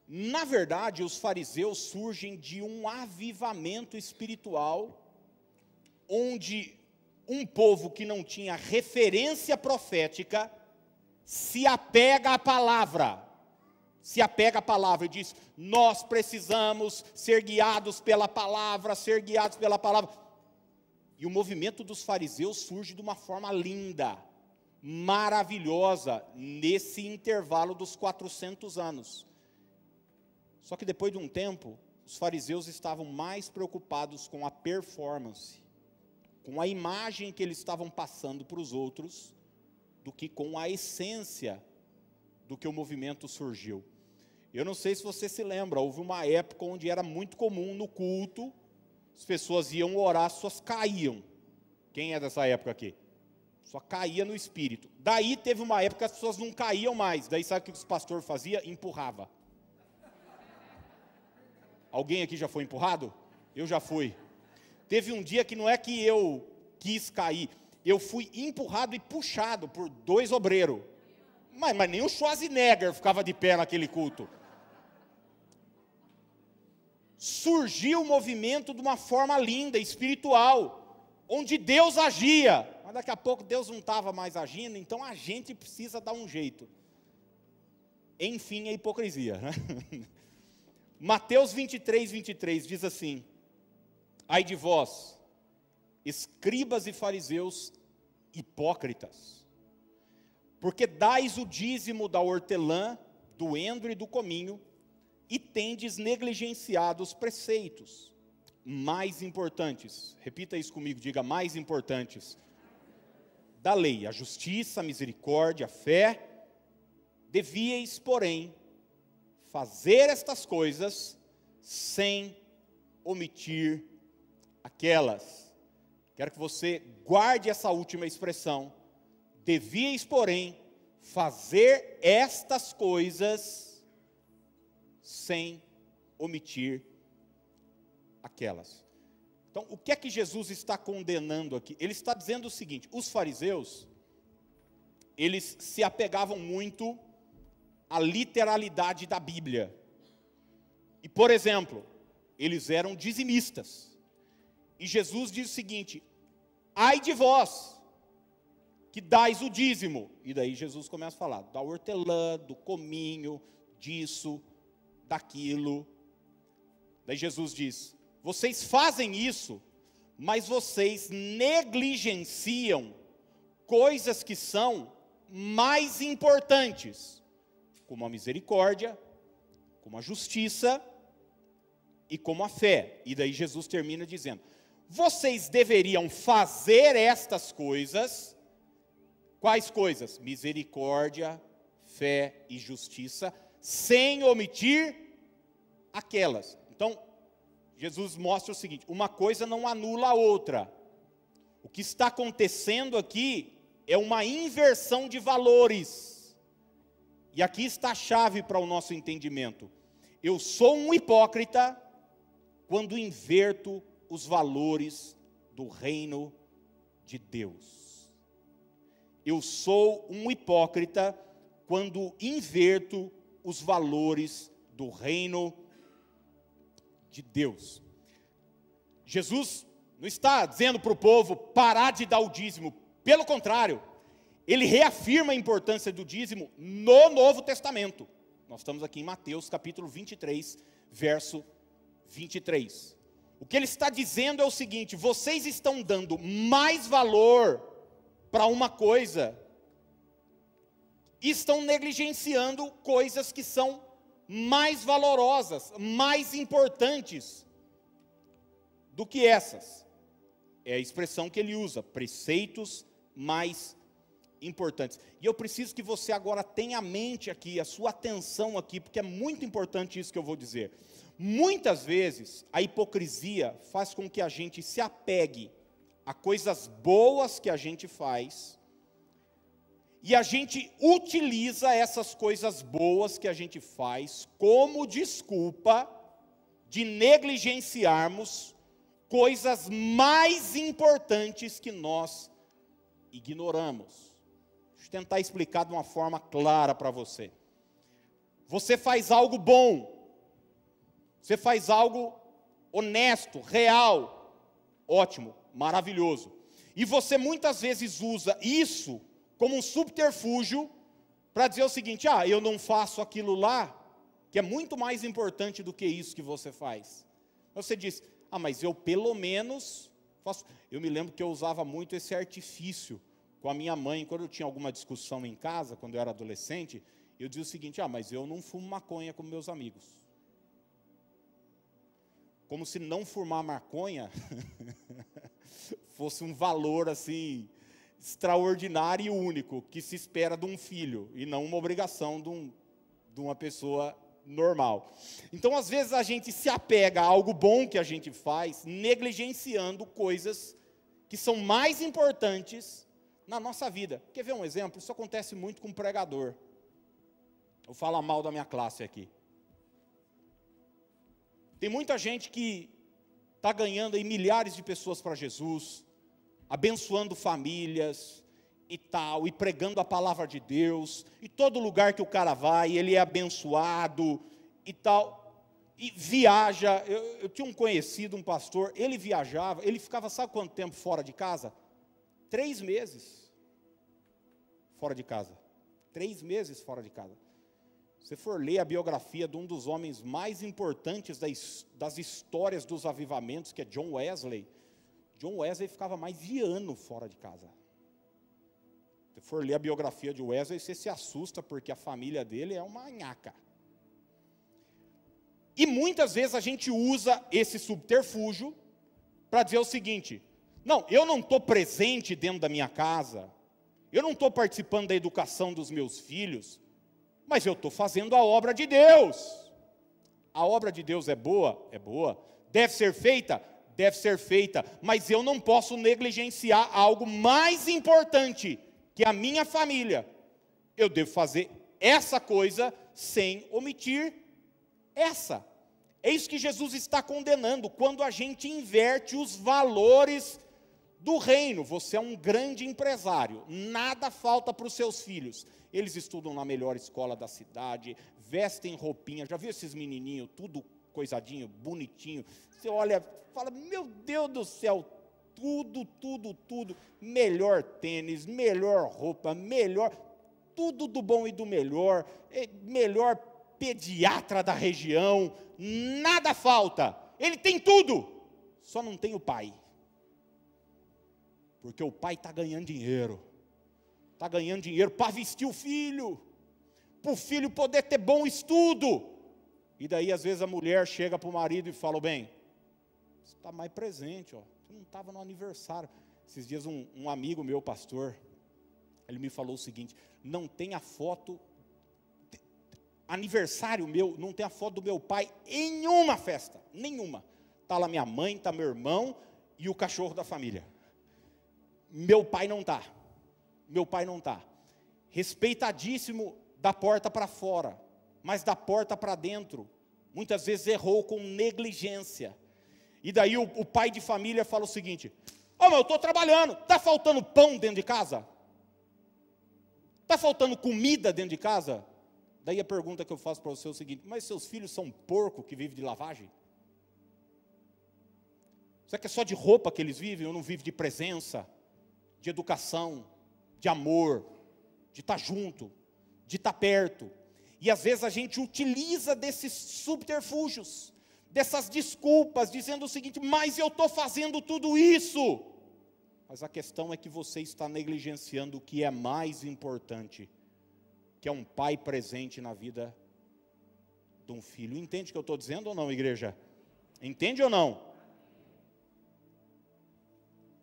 [0.08, 5.02] Na verdade, os fariseus surgem de um avivamento espiritual,
[6.08, 6.78] onde
[7.28, 10.52] um povo que não tinha referência profética
[11.26, 13.33] se apega à palavra,
[14.04, 19.80] se apega à palavra e diz: Nós precisamos ser guiados pela palavra, ser guiados pela
[19.80, 20.12] palavra.
[21.18, 24.18] E o movimento dos fariseus surge de uma forma linda,
[24.82, 29.26] maravilhosa, nesse intervalo dos 400 anos.
[30.62, 35.62] Só que depois de um tempo, os fariseus estavam mais preocupados com a performance,
[36.44, 39.34] com a imagem que eles estavam passando para os outros,
[40.04, 41.64] do que com a essência
[42.50, 43.82] do que o movimento surgiu.
[44.54, 47.88] Eu não sei se você se lembra, houve uma época onde era muito comum no
[47.88, 48.54] culto,
[49.18, 51.24] as pessoas iam orar, as pessoas caíam.
[51.92, 52.94] Quem é dessa época aqui?
[53.64, 54.88] Só caía no espírito.
[55.00, 57.28] Daí teve uma época que as pessoas não caíam mais.
[57.28, 58.62] Daí sabe o que o pastor fazia?
[58.68, 59.28] Empurrava.
[61.92, 63.12] Alguém aqui já foi empurrado?
[63.56, 64.16] Eu já fui.
[64.88, 67.50] Teve um dia que não é que eu quis cair,
[67.84, 70.82] eu fui empurrado e puxado por dois obreiros.
[71.52, 74.30] Mas, mas nem o Schwarzenegger ficava de pé naquele culto
[77.24, 83.46] surgiu o movimento de uma forma linda, espiritual, onde Deus agia, mas daqui a pouco
[83.46, 86.68] Deus não estava mais agindo, então a gente precisa dar um jeito.
[88.20, 89.38] Enfim, a hipocrisia.
[89.38, 89.52] Né?
[91.00, 93.24] Mateus 23, 23 diz assim:
[94.28, 95.18] Ai de vós,
[96.04, 97.72] escribas e fariseus
[98.34, 99.48] hipócritas,
[100.60, 102.98] porque dais o dízimo da hortelã,
[103.38, 104.60] do endro e do cominho,
[105.30, 108.14] e tendes negligenciado os preceitos
[108.64, 110.16] mais importantes.
[110.22, 112.38] Repita isso comigo, diga mais importantes.
[113.62, 116.46] Da lei, a justiça, a misericórdia, a fé.
[117.30, 118.54] Devíeis, porém,
[119.48, 121.18] fazer estas coisas
[121.62, 122.38] sem
[123.04, 123.84] omitir
[124.64, 125.54] aquelas.
[126.16, 128.74] Quero que você guarde essa última expressão.
[129.44, 130.58] Devíeis, porém,
[131.02, 133.73] fazer estas coisas
[135.04, 135.62] sem
[136.18, 136.82] omitir
[138.24, 138.84] aquelas.
[139.52, 141.78] Então, o que é que Jesus está condenando aqui?
[141.80, 143.88] Ele está dizendo o seguinte: os fariseus,
[145.16, 146.98] eles se apegavam muito
[147.88, 149.76] à literalidade da Bíblia.
[151.04, 151.86] E, por exemplo,
[152.40, 153.96] eles eram dizimistas.
[154.80, 156.02] E Jesus diz o seguinte:
[156.74, 157.80] ai de vós,
[158.92, 160.10] que dais o dízimo.
[160.24, 163.42] E daí Jesus começa a falar da hortelã, do cominho,
[163.80, 164.42] disso,
[165.08, 165.88] daquilo.
[167.06, 169.62] Daí Jesus diz: vocês fazem isso,
[170.18, 172.96] mas vocês negligenciam
[173.66, 174.94] coisas que são
[175.30, 177.22] mais importantes,
[177.86, 178.98] como a misericórdia,
[179.82, 180.82] como a justiça
[182.10, 183.02] e como a fé.
[183.06, 184.42] E daí Jesus termina dizendo:
[184.88, 188.38] vocês deveriam fazer estas coisas,
[189.40, 190.20] quais coisas?
[190.20, 191.42] Misericórdia,
[191.86, 193.34] fé e justiça,
[193.64, 194.94] sem omitir
[195.94, 196.58] aquelas.
[196.70, 197.00] Então,
[197.78, 200.72] Jesus mostra o seguinte: uma coisa não anula a outra.
[201.64, 206.36] O que está acontecendo aqui é uma inversão de valores.
[207.34, 209.72] E aqui está a chave para o nosso entendimento.
[210.22, 211.82] Eu sou um hipócrita
[212.68, 215.16] quando inverto os valores
[215.54, 216.34] do reino
[217.06, 218.12] de Deus.
[219.26, 221.18] Eu sou um hipócrita
[221.66, 223.10] quando inverto
[223.44, 225.54] os valores do reino
[227.12, 227.82] de Deus.
[229.06, 229.66] Jesus
[230.00, 233.82] não está dizendo para o povo parar de dar o dízimo, pelo contrário,
[234.48, 238.08] ele reafirma a importância do dízimo no Novo Testamento.
[238.48, 240.58] Nós estamos aqui em Mateus capítulo 23,
[240.92, 241.44] verso
[242.08, 242.96] 23.
[243.40, 247.62] O que ele está dizendo é o seguinte: vocês estão dando mais valor
[248.32, 249.38] para uma coisa
[251.30, 253.82] estão negligenciando coisas que são
[254.28, 257.46] mais valorosas, mais importantes
[258.92, 259.86] do que essas.
[260.66, 263.76] É a expressão que ele usa, preceitos mais
[264.42, 265.00] importantes.
[265.22, 269.00] E eu preciso que você agora tenha a mente aqui, a sua atenção aqui, porque
[269.00, 270.72] é muito importante isso que eu vou dizer.
[271.18, 275.52] Muitas vezes a hipocrisia faz com que a gente se apegue
[276.06, 278.60] a coisas boas que a gente faz,
[280.06, 285.90] e a gente utiliza essas coisas boas que a gente faz como desculpa
[286.68, 288.54] de negligenciarmos
[289.08, 292.30] coisas mais importantes que nós
[293.14, 294.18] ignoramos.
[294.76, 297.32] Deixa eu tentar explicar de uma forma clara para você.
[298.50, 299.90] Você faz algo bom,
[301.22, 302.14] você faz algo
[302.74, 304.36] honesto, real,
[304.86, 306.30] ótimo, maravilhoso.
[306.76, 309.00] E você muitas vezes usa isso
[309.38, 310.70] como um subterfúgio
[311.34, 313.76] para dizer o seguinte: ah, eu não faço aquilo lá,
[314.32, 317.06] que é muito mais importante do que isso que você faz.
[317.54, 319.92] Você diz, ah, mas eu pelo menos
[320.24, 320.46] faço.
[320.72, 323.00] Eu me lembro que eu usava muito esse artifício
[323.42, 326.82] com a minha mãe, quando eu tinha alguma discussão em casa, quando eu era adolescente,
[327.20, 329.84] eu dizia o seguinte: ah, mas eu não fumo maconha com meus amigos.
[332.48, 334.12] Como se não fumar maconha
[335.98, 337.50] fosse um valor assim
[338.04, 342.52] extraordinário e único que se espera de um filho e não uma obrigação de, um,
[343.14, 344.94] de uma pessoa normal.
[345.32, 349.86] Então, às vezes, a gente se apega a algo bom que a gente faz, negligenciando
[349.86, 350.56] coisas
[351.08, 352.86] que são mais importantes
[353.26, 354.04] na nossa vida.
[354.14, 354.80] Quer ver um exemplo?
[354.80, 356.34] Isso acontece muito com pregador.
[357.66, 359.10] Eu falo mal da minha classe aqui.
[361.58, 362.70] Tem muita gente que
[363.38, 365.83] está ganhando aí milhares de pessoas para Jesus,
[366.54, 368.24] abençoando famílias,
[368.70, 372.78] e tal, e pregando a palavra de Deus, e todo lugar que o cara vai,
[372.78, 374.22] ele é abençoado
[374.64, 375.34] e tal,
[375.76, 376.84] e viaja.
[376.86, 381.04] Eu, eu tinha um conhecido, um pastor, ele viajava, ele ficava, sabe quanto tempo fora
[381.04, 381.52] de casa?
[382.30, 383.32] Três meses
[384.78, 385.36] fora de casa.
[385.92, 387.18] Três meses fora de casa.
[388.04, 393.52] Se for ler a biografia de um dos homens mais importantes das histórias dos avivamentos,
[393.52, 394.48] que é John Wesley,
[395.24, 397.50] John Wesley ficava mais de ano fora de casa.
[399.14, 402.62] Se for ler a biografia de Wesley, você se assusta porque a família dele é
[402.62, 403.34] uma nhaca.
[405.56, 408.54] E muitas vezes a gente usa esse subterfúgio
[409.30, 410.22] para dizer o seguinte:
[410.66, 413.32] não, eu não estou presente dentro da minha casa,
[413.94, 416.60] eu não estou participando da educação dos meus filhos,
[417.26, 419.50] mas eu estou fazendo a obra de Deus.
[420.34, 421.66] A obra de Deus é boa?
[421.72, 422.22] É boa.
[422.52, 423.53] Deve ser feita?
[423.76, 424.64] Deve ser feita.
[424.82, 428.60] Mas eu não posso negligenciar algo mais importante
[428.96, 430.08] que a minha família,
[430.78, 434.14] eu devo fazer essa coisa sem omitir
[434.96, 435.46] essa.
[436.02, 440.40] É isso que Jesus está condenando quando a gente inverte os valores
[441.00, 441.64] do reino.
[441.64, 445.46] Você é um grande empresário, nada falta para os seus filhos.
[445.72, 449.26] Eles estudam na melhor escola da cidade, vestem roupinha.
[449.26, 452.24] Já viu esses menininhos, tudo coisadinho, bonitinho?
[452.64, 454.86] Você olha, fala: Meu Deus do céu,
[455.36, 456.78] tudo, tudo, tudo.
[457.02, 459.94] Melhor tênis, melhor roupa, melhor.
[460.56, 462.06] Tudo do bom e do melhor.
[462.62, 463.18] Melhor
[463.60, 465.36] pediatra da região.
[465.58, 466.98] Nada falta.
[467.20, 468.08] Ele tem tudo.
[468.62, 469.54] Só não tem o pai.
[471.62, 473.22] Porque o pai está ganhando dinheiro.
[474.14, 476.18] Está ganhando dinheiro para vestir o filho.
[477.02, 479.04] Para o filho poder ter bom estudo.
[479.78, 482.30] E daí, às vezes, a mulher chega para o marido e fala: bem,
[483.24, 485.90] você está mais presente, ó não estava no aniversário.
[486.28, 488.16] Esses dias um, um amigo meu, pastor,
[489.08, 491.40] ele me falou o seguinte: não tem a foto,
[493.08, 497.24] aniversário meu, não tem a foto do meu pai em nenhuma festa, nenhuma.
[497.62, 499.16] Está lá minha mãe, está meu irmão
[499.58, 500.66] e o cachorro da família.
[501.90, 502.84] Meu pai não está.
[503.70, 504.44] Meu pai não está.
[505.10, 507.80] Respeitadíssimo da porta para fora,
[508.22, 509.70] mas da porta para dentro.
[510.14, 512.36] Muitas vezes errou com negligência
[513.04, 515.12] e daí o, o pai de família fala o seguinte:
[515.60, 518.26] Ó, oh, mas eu estou trabalhando, está faltando pão dentro de casa?
[520.04, 521.86] Está faltando comida dentro de casa?
[522.46, 524.90] Daí a pergunta que eu faço para você é o seguinte: mas seus filhos são
[524.90, 526.32] porco que vive de lavagem?
[528.88, 531.48] Será que é só de roupa que eles vivem ou não vivem de presença,
[532.22, 533.06] de educação,
[533.60, 534.26] de amor,
[534.94, 535.72] de estar tá junto,
[536.26, 537.12] de estar tá perto?
[537.60, 540.94] E às vezes a gente utiliza desses subterfúgios
[541.34, 545.44] dessas desculpas, dizendo o seguinte: mas eu estou fazendo tudo isso.
[546.30, 550.30] Mas a questão é que você está negligenciando o que é mais importante,
[551.20, 552.96] que é um pai presente na vida
[554.26, 554.78] de um filho.
[554.78, 556.38] Entende o que eu estou dizendo ou não, igreja?
[557.02, 557.82] Entende ou não?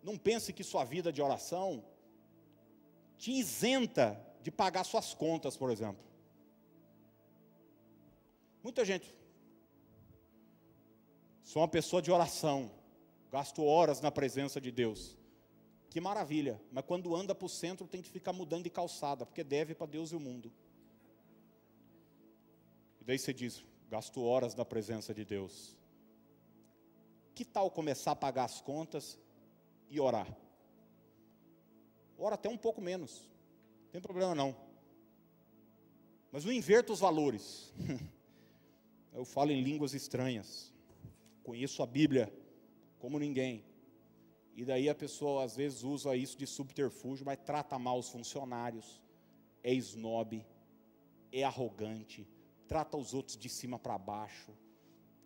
[0.01, 1.83] Não pense que sua vida de oração
[3.17, 6.03] te isenta de pagar suas contas, por exemplo.
[8.63, 9.20] Muita gente.
[11.51, 12.71] Sou uma pessoa de oração,
[13.29, 15.17] gasto horas na presença de Deus.
[15.89, 19.43] Que maravilha, mas quando anda para o centro tem que ficar mudando de calçada, porque
[19.43, 20.49] deve para Deus e o mundo.
[23.01, 25.75] E daí você diz: gasto horas na presença de Deus.
[27.35, 29.19] Que tal começar a pagar as contas
[29.89, 30.33] e orar?
[32.17, 33.29] Ora até um pouco menos,
[33.83, 34.55] não tem problema não.
[36.31, 37.73] Mas não inverta os valores.
[39.11, 40.70] Eu falo em línguas estranhas,
[41.43, 42.31] conheço a Bíblia
[42.99, 43.65] como ninguém.
[44.55, 49.01] E daí a pessoa às vezes usa isso de subterfúgio, mas trata mal os funcionários,
[49.63, 50.45] é snob,
[51.31, 52.27] é arrogante,
[52.67, 54.51] trata os outros de cima para baixo.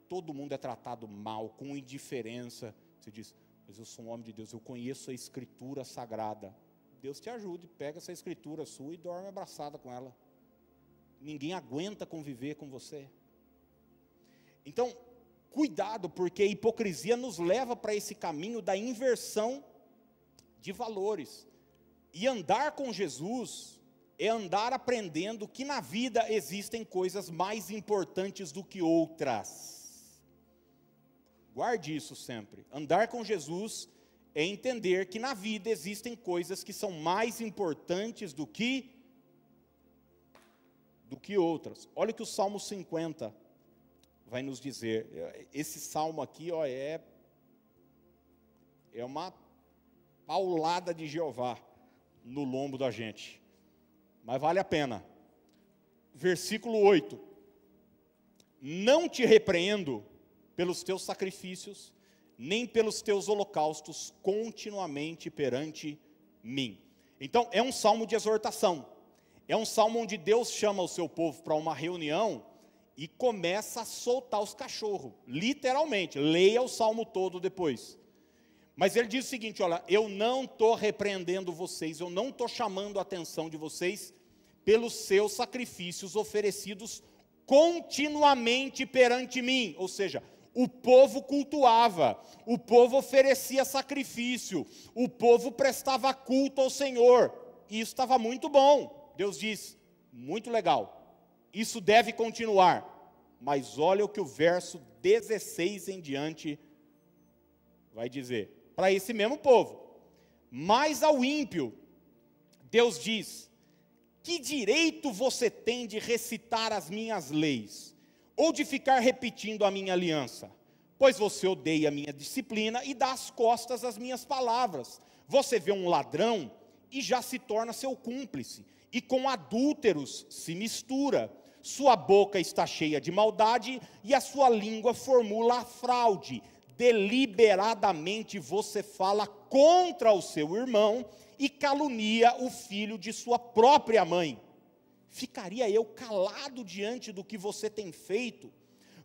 [0.07, 2.75] Todo mundo é tratado mal, com indiferença.
[2.99, 3.35] Você diz,
[3.67, 6.55] mas eu sou um homem de Deus, eu conheço a escritura sagrada.
[7.01, 10.15] Deus te ajude, pega essa escritura sua e dorme abraçada com ela.
[11.19, 13.09] Ninguém aguenta conviver com você.
[14.65, 14.95] Então,
[15.55, 19.63] cuidado, porque a hipocrisia nos leva para esse caminho da inversão
[20.59, 21.47] de valores.
[22.13, 23.79] E andar com Jesus
[24.19, 30.19] é andar aprendendo que na vida existem coisas mais importantes do que outras.
[31.53, 32.65] Guarde isso sempre.
[32.69, 33.87] Andar com Jesus
[34.33, 38.91] é entender que na vida existem coisas que são mais importantes do que
[41.05, 41.87] do que outras.
[41.95, 43.44] Olha que o Salmo 50
[44.35, 45.47] vai nos dizer.
[45.53, 46.99] Esse salmo aqui, ó, é
[48.93, 49.33] é uma
[50.25, 51.57] paulada de Jeová
[52.21, 53.41] no lombo da gente.
[54.25, 55.05] Mas vale a pena.
[56.13, 57.17] Versículo 8.
[58.59, 60.03] Não te repreendo
[60.53, 61.93] pelos teus sacrifícios,
[62.37, 65.97] nem pelos teus holocaustos continuamente perante
[66.43, 66.81] mim.
[67.21, 68.85] Então, é um salmo de exortação.
[69.47, 72.43] É um salmo onde Deus chama o seu povo para uma reunião
[72.97, 76.17] e começa a soltar os cachorros, literalmente.
[76.17, 77.97] Leia o salmo todo depois.
[78.75, 82.99] Mas ele diz o seguinte: olha, eu não estou repreendendo vocês, eu não estou chamando
[82.99, 84.13] a atenção de vocês
[84.63, 87.03] pelos seus sacrifícios oferecidos
[87.45, 89.75] continuamente perante mim.
[89.77, 90.23] Ou seja,
[90.53, 97.33] o povo cultuava, o povo oferecia sacrifício, o povo prestava culto ao Senhor,
[97.69, 99.13] e isso estava muito bom.
[99.15, 99.77] Deus diz:
[100.11, 101.04] muito legal,
[101.55, 102.91] isso deve continuar.
[103.39, 106.59] Mas olha o que o verso 16 em diante
[107.93, 109.81] vai dizer para esse mesmo povo.
[110.51, 111.73] Mas ao ímpio,
[112.69, 113.49] Deus diz:
[114.21, 117.95] Que direito você tem de recitar as minhas leis,
[118.35, 120.51] ou de ficar repetindo a minha aliança?
[120.97, 124.99] Pois você odeia a minha disciplina e dá as costas às minhas palavras.
[125.27, 126.51] Você vê um ladrão
[126.91, 131.31] e já se torna seu cúmplice, e com adúlteros se mistura
[131.65, 136.43] sua boca está cheia de maldade e a sua língua formula a fraude.
[136.77, 141.03] Deliberadamente você fala contra o seu irmão
[141.39, 144.39] e calunia o filho de sua própria mãe.
[145.09, 148.53] Ficaria eu calado diante do que você tem feito?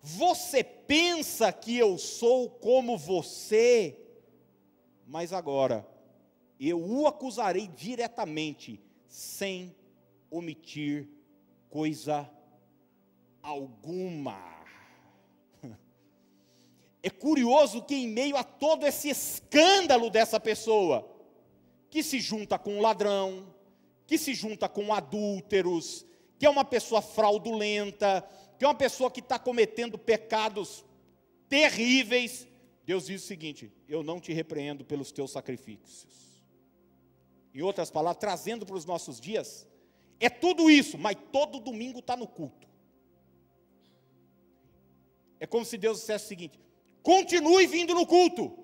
[0.03, 3.99] Você pensa que eu sou como você?
[5.07, 5.89] Mas agora,
[6.61, 9.75] eu o acusarei diretamente, sem
[10.31, 11.09] omitir
[11.71, 12.31] coisa
[13.43, 14.39] alguma.
[17.03, 21.11] É curioso que, em meio a todo esse escândalo dessa pessoa,
[21.89, 23.47] que se junta com um ladrão,
[24.07, 26.05] que se junta com adúlteros,
[26.39, 28.23] que é uma pessoa fraudulenta,
[28.59, 30.85] que é uma pessoa que está cometendo pecados
[31.49, 32.47] terríveis,
[32.85, 36.45] Deus diz o seguinte: eu não te repreendo pelos teus sacrifícios.
[37.55, 39.67] Em outras palavras, trazendo para os nossos dias,
[40.21, 42.69] é tudo isso, mas todo domingo está no culto.
[45.41, 46.61] É como se Deus dissesse o seguinte:
[47.03, 48.57] continue vindo no culto,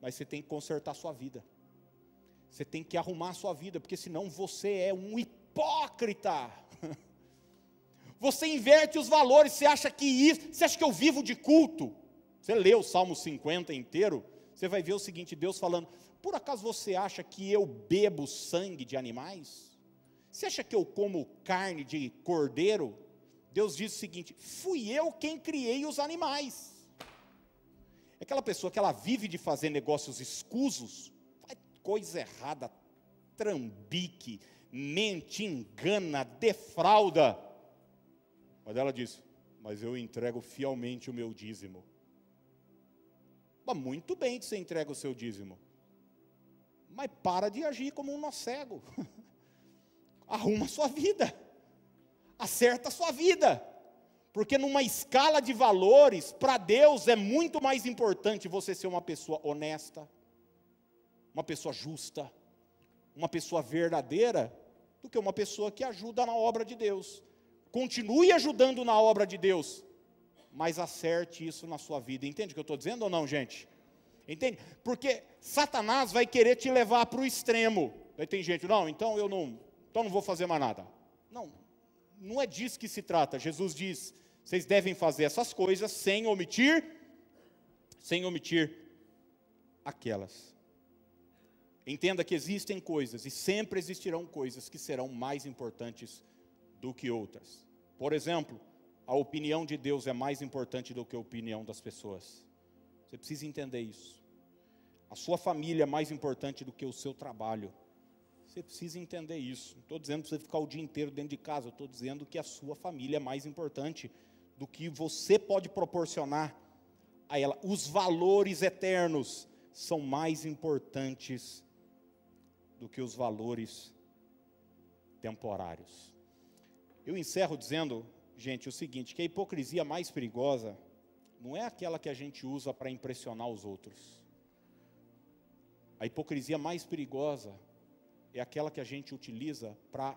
[0.00, 1.42] mas você tem que consertar a sua vida.
[2.50, 6.50] Você tem que arrumar a sua vida, porque senão você é um hipócrita.
[8.20, 11.92] Você inverte os valores, você acha que isso, você acha que eu vivo de culto?
[12.40, 14.24] Você lê o Salmo 50 inteiro,
[14.54, 15.88] você vai ver o seguinte: Deus falando,
[16.22, 19.76] por acaso você acha que eu bebo sangue de animais?
[20.30, 22.96] Você acha que eu como carne de cordeiro?
[23.52, 26.72] Deus diz o seguinte: fui eu quem criei os animais.
[28.18, 32.72] É aquela pessoa que ela vive de fazer negócios escusos, faz coisa errada,
[33.36, 34.40] trambique,
[34.70, 37.38] mente, engana, defrauda.
[38.64, 39.22] Mas ela diz:
[39.60, 41.84] Mas eu entrego fielmente o meu dízimo.
[43.66, 45.58] Mas muito bem que você entrega o seu dízimo.
[46.88, 48.82] Mas para de agir como um nó cego.
[50.26, 51.34] Arruma a sua vida.
[52.42, 53.62] Acerta a sua vida.
[54.32, 59.40] Porque numa escala de valores, para Deus é muito mais importante você ser uma pessoa
[59.44, 60.08] honesta,
[61.32, 62.28] uma pessoa justa,
[63.14, 64.52] uma pessoa verdadeira,
[65.00, 67.22] do que uma pessoa que ajuda na obra de Deus.
[67.70, 69.84] Continue ajudando na obra de Deus,
[70.52, 72.26] mas acerte isso na sua vida.
[72.26, 73.68] Entende o que eu estou dizendo ou não, gente?
[74.26, 74.58] Entende?
[74.82, 77.94] Porque Satanás vai querer te levar para o extremo.
[78.18, 80.84] Aí tem gente, não, então eu não, então não vou fazer mais nada.
[81.30, 81.52] Não,
[82.22, 83.38] não é disso que se trata.
[83.38, 84.14] Jesus diz:
[84.44, 86.84] vocês devem fazer essas coisas sem omitir,
[87.98, 88.72] sem omitir
[89.84, 90.54] aquelas.
[91.84, 96.22] Entenda que existem coisas e sempre existirão coisas que serão mais importantes
[96.80, 97.66] do que outras.
[97.98, 98.60] Por exemplo,
[99.06, 102.46] a opinião de Deus é mais importante do que a opinião das pessoas.
[103.04, 104.22] Você precisa entender isso.
[105.10, 107.72] A sua família é mais importante do que o seu trabalho.
[108.52, 109.76] Você precisa entender isso.
[109.76, 112.38] Não estou dizendo para você ficar o dia inteiro dentro de casa, estou dizendo que
[112.38, 114.10] a sua família é mais importante
[114.58, 116.54] do que você pode proporcionar
[117.30, 117.58] a ela.
[117.64, 121.64] Os valores eternos são mais importantes
[122.78, 123.90] do que os valores
[125.22, 126.14] temporários.
[127.06, 128.04] Eu encerro dizendo,
[128.36, 130.76] gente, o seguinte: que a hipocrisia mais perigosa
[131.40, 134.22] não é aquela que a gente usa para impressionar os outros.
[135.98, 137.58] A hipocrisia mais perigosa
[138.34, 140.16] é aquela que a gente utiliza para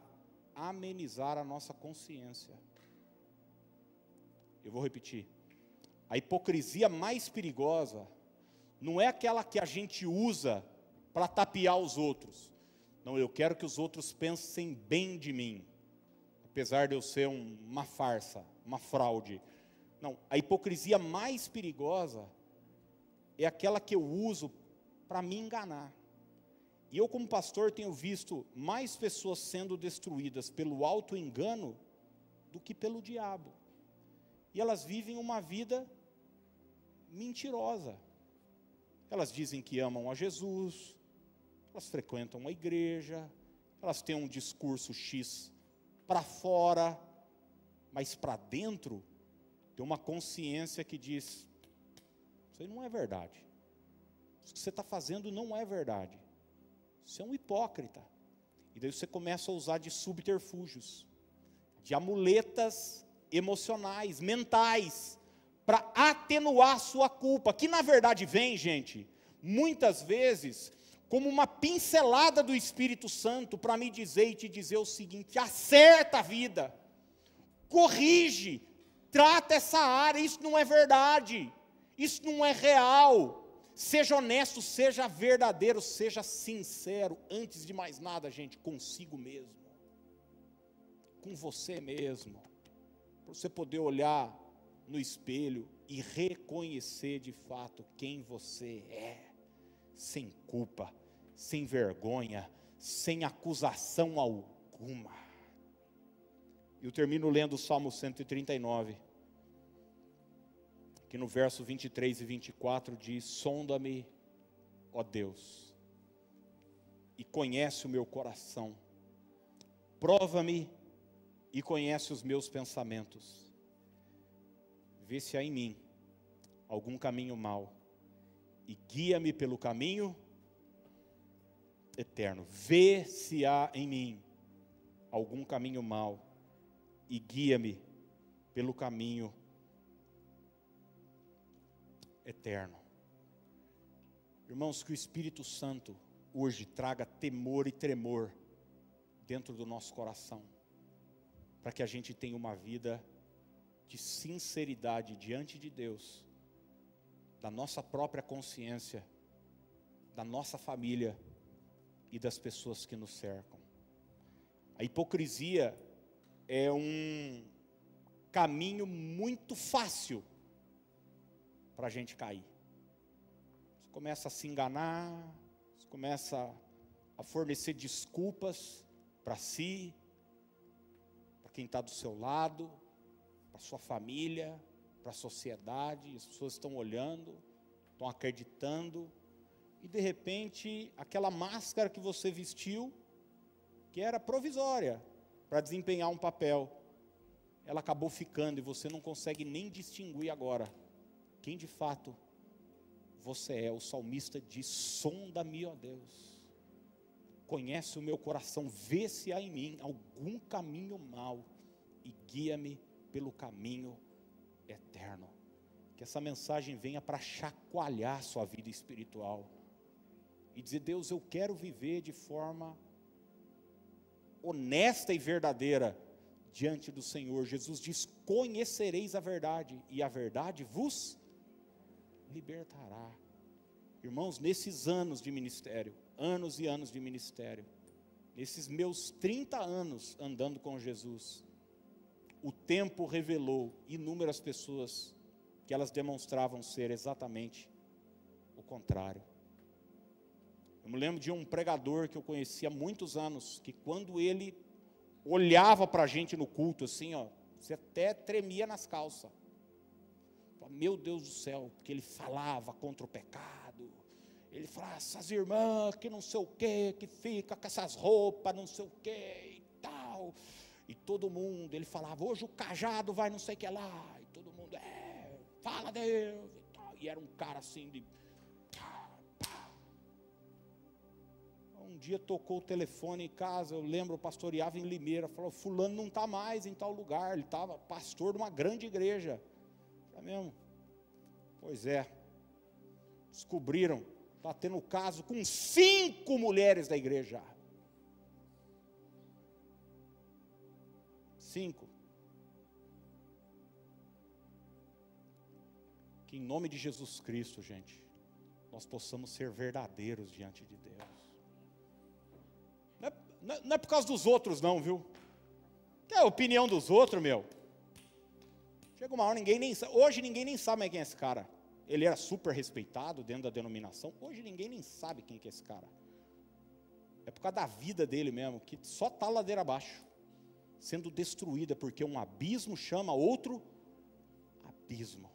[0.55, 2.53] amenizar a nossa consciência.
[4.63, 5.27] Eu vou repetir.
[6.09, 8.07] A hipocrisia mais perigosa
[8.79, 10.63] não é aquela que a gente usa
[11.13, 12.51] para tapear os outros.
[13.03, 15.65] Não, eu quero que os outros pensem bem de mim,
[16.43, 19.41] apesar de eu ser um, uma farsa, uma fraude.
[20.01, 22.25] Não, a hipocrisia mais perigosa
[23.37, 24.51] é aquela que eu uso
[25.07, 25.93] para me enganar.
[26.91, 31.77] E eu, como pastor, tenho visto mais pessoas sendo destruídas pelo auto-engano
[32.51, 33.51] do que pelo diabo.
[34.53, 35.85] E elas vivem uma vida
[37.11, 37.97] mentirosa.
[39.09, 40.95] Elas dizem que amam a Jesus,
[41.73, 43.29] elas frequentam a igreja,
[43.81, 45.51] elas têm um discurso X
[46.07, 46.99] para fora,
[47.91, 49.03] mas para dentro
[49.75, 51.45] tem uma consciência que diz:
[52.51, 53.45] Isso aí não é verdade.
[54.43, 56.17] Isso que você está fazendo não é verdade.
[57.05, 58.01] Você é um hipócrita.
[58.75, 61.05] E daí você começa a usar de subterfúgios,
[61.83, 65.19] de amuletas emocionais, mentais,
[65.65, 69.07] para atenuar sua culpa, que na verdade vem, gente,
[69.41, 70.73] muitas vezes
[71.07, 76.19] como uma pincelada do Espírito Santo para me dizer e te dizer o seguinte: acerta
[76.19, 76.73] a vida,
[77.69, 78.61] corrige,
[79.11, 81.53] trata essa área, isso não é verdade,
[81.97, 83.44] isso não é real.
[83.75, 89.53] Seja honesto, seja verdadeiro, seja sincero, antes de mais nada, gente, consigo mesmo,
[91.19, 92.41] com você mesmo,
[93.25, 94.33] para você poder olhar
[94.87, 99.17] no espelho e reconhecer de fato quem você é,
[99.93, 100.93] sem culpa,
[101.35, 105.11] sem vergonha, sem acusação alguma.
[106.81, 108.95] Eu termino lendo o Salmo 139,
[111.15, 114.05] que no verso 23 e 24 diz: Sonda-me,
[114.91, 115.73] ó Deus,
[117.17, 118.75] e conhece o meu coração,
[119.97, 120.69] prova-me
[121.53, 123.55] e conhece os meus pensamentos,
[125.07, 125.77] vê se há em mim
[126.67, 127.73] algum caminho mau,
[128.67, 130.13] e guia-me pelo caminho
[131.97, 132.45] eterno.
[132.49, 134.23] Vê se há em mim
[135.09, 136.19] algum caminho mau
[137.09, 137.81] e guia-me
[138.53, 139.44] pelo caminho eterno.
[144.49, 145.95] Irmãos, que o Espírito Santo
[146.33, 148.31] hoje traga temor e tremor
[149.27, 150.43] dentro do nosso coração,
[151.61, 153.03] para que a gente tenha uma vida
[153.87, 156.25] de sinceridade diante de Deus,
[157.41, 159.05] da nossa própria consciência,
[160.15, 161.15] da nossa família
[162.11, 163.59] e das pessoas que nos cercam.
[164.79, 165.77] A hipocrisia
[166.47, 167.45] é um
[168.31, 170.23] caminho muito fácil
[171.75, 172.45] para a gente cair.
[173.77, 175.11] Você começa a se enganar,
[175.77, 176.53] você começa
[177.17, 178.85] a fornecer desculpas
[179.23, 179.93] para si,
[181.41, 182.71] para quem está do seu lado,
[183.51, 184.59] para sua família,
[185.01, 187.37] para a sociedade, as pessoas estão olhando,
[187.91, 189.11] estão acreditando,
[189.81, 192.93] e de repente aquela máscara que você vestiu,
[193.91, 195.01] que era provisória,
[195.49, 196.71] para desempenhar um papel,
[197.65, 200.71] ela acabou ficando e você não consegue nem distinguir agora
[201.45, 202.17] quem de fato
[203.21, 203.71] você é.
[203.71, 206.41] O salmista diz: sonda-me, ó Deus,
[207.45, 211.45] conhece o meu coração, vê se há em mim algum caminho mau
[212.03, 212.81] e guia-me
[213.11, 213.95] pelo caminho
[214.67, 215.29] eterno.
[215.95, 219.47] Que essa mensagem venha para chacoalhar sua vida espiritual
[220.55, 222.75] e dizer: Deus, eu quero viver de forma
[224.41, 225.95] honesta e verdadeira
[226.51, 227.45] diante do Senhor.
[227.45, 231.23] Jesus diz: Conhecereis a verdade, e a verdade vos
[232.33, 233.11] libertará.
[234.03, 237.65] Irmãos, nesses anos de ministério, anos e anos de ministério,
[238.35, 241.43] nesses meus 30 anos andando com Jesus,
[242.43, 245.13] o tempo revelou inúmeras pessoas
[245.65, 247.69] que elas demonstravam ser exatamente
[248.55, 249.23] o contrário.
[250.83, 254.55] Eu me lembro de um pregador que eu conhecia há muitos anos, que quando ele
[255.25, 259.31] olhava para a gente no culto, assim, ó, você até tremia nas calças.
[260.69, 263.89] Meu Deus do céu, porque ele falava contra o pecado.
[264.51, 268.67] Ele falava, essas irmãs que não sei o que, que fica com essas roupas, não
[268.67, 270.33] sei o que e tal.
[270.87, 274.17] E todo mundo, ele falava, hoje o cajado vai não sei o que lá.
[274.21, 276.93] E todo mundo, é, fala Deus e tal.
[276.99, 278.05] E era um cara assim de
[281.95, 285.95] um dia tocou o telefone em casa, eu lembro, eu pastoreava em Limeira, falou, fulano
[285.95, 289.41] não está mais em tal lugar, ele estava pastor de uma grande igreja.
[290.15, 290.53] É mesmo?
[291.59, 292.09] Pois é.
[293.31, 294.03] Descobriram,
[294.37, 297.41] está tendo caso com cinco mulheres da igreja.
[301.39, 301.87] Cinco.
[306.27, 308.01] Que em nome de Jesus Cristo, gente,
[308.71, 310.95] nós possamos ser verdadeiros diante de Deus.
[313.63, 315.05] Não é por causa dos outros, não, viu?
[316.09, 317.45] É a opinião dos outros, meu.
[318.97, 321.47] Chega uma hora, ninguém nem Hoje ninguém nem sabe quem é esse cara.
[321.87, 324.13] Ele era super respeitado dentro da denominação.
[324.21, 325.87] Hoje ninguém nem sabe quem é esse cara.
[327.25, 330.03] É por causa da vida dele mesmo, que só está ladeira abaixo,
[330.79, 333.61] sendo destruída, porque um abismo chama outro
[334.63, 335.29] abismo.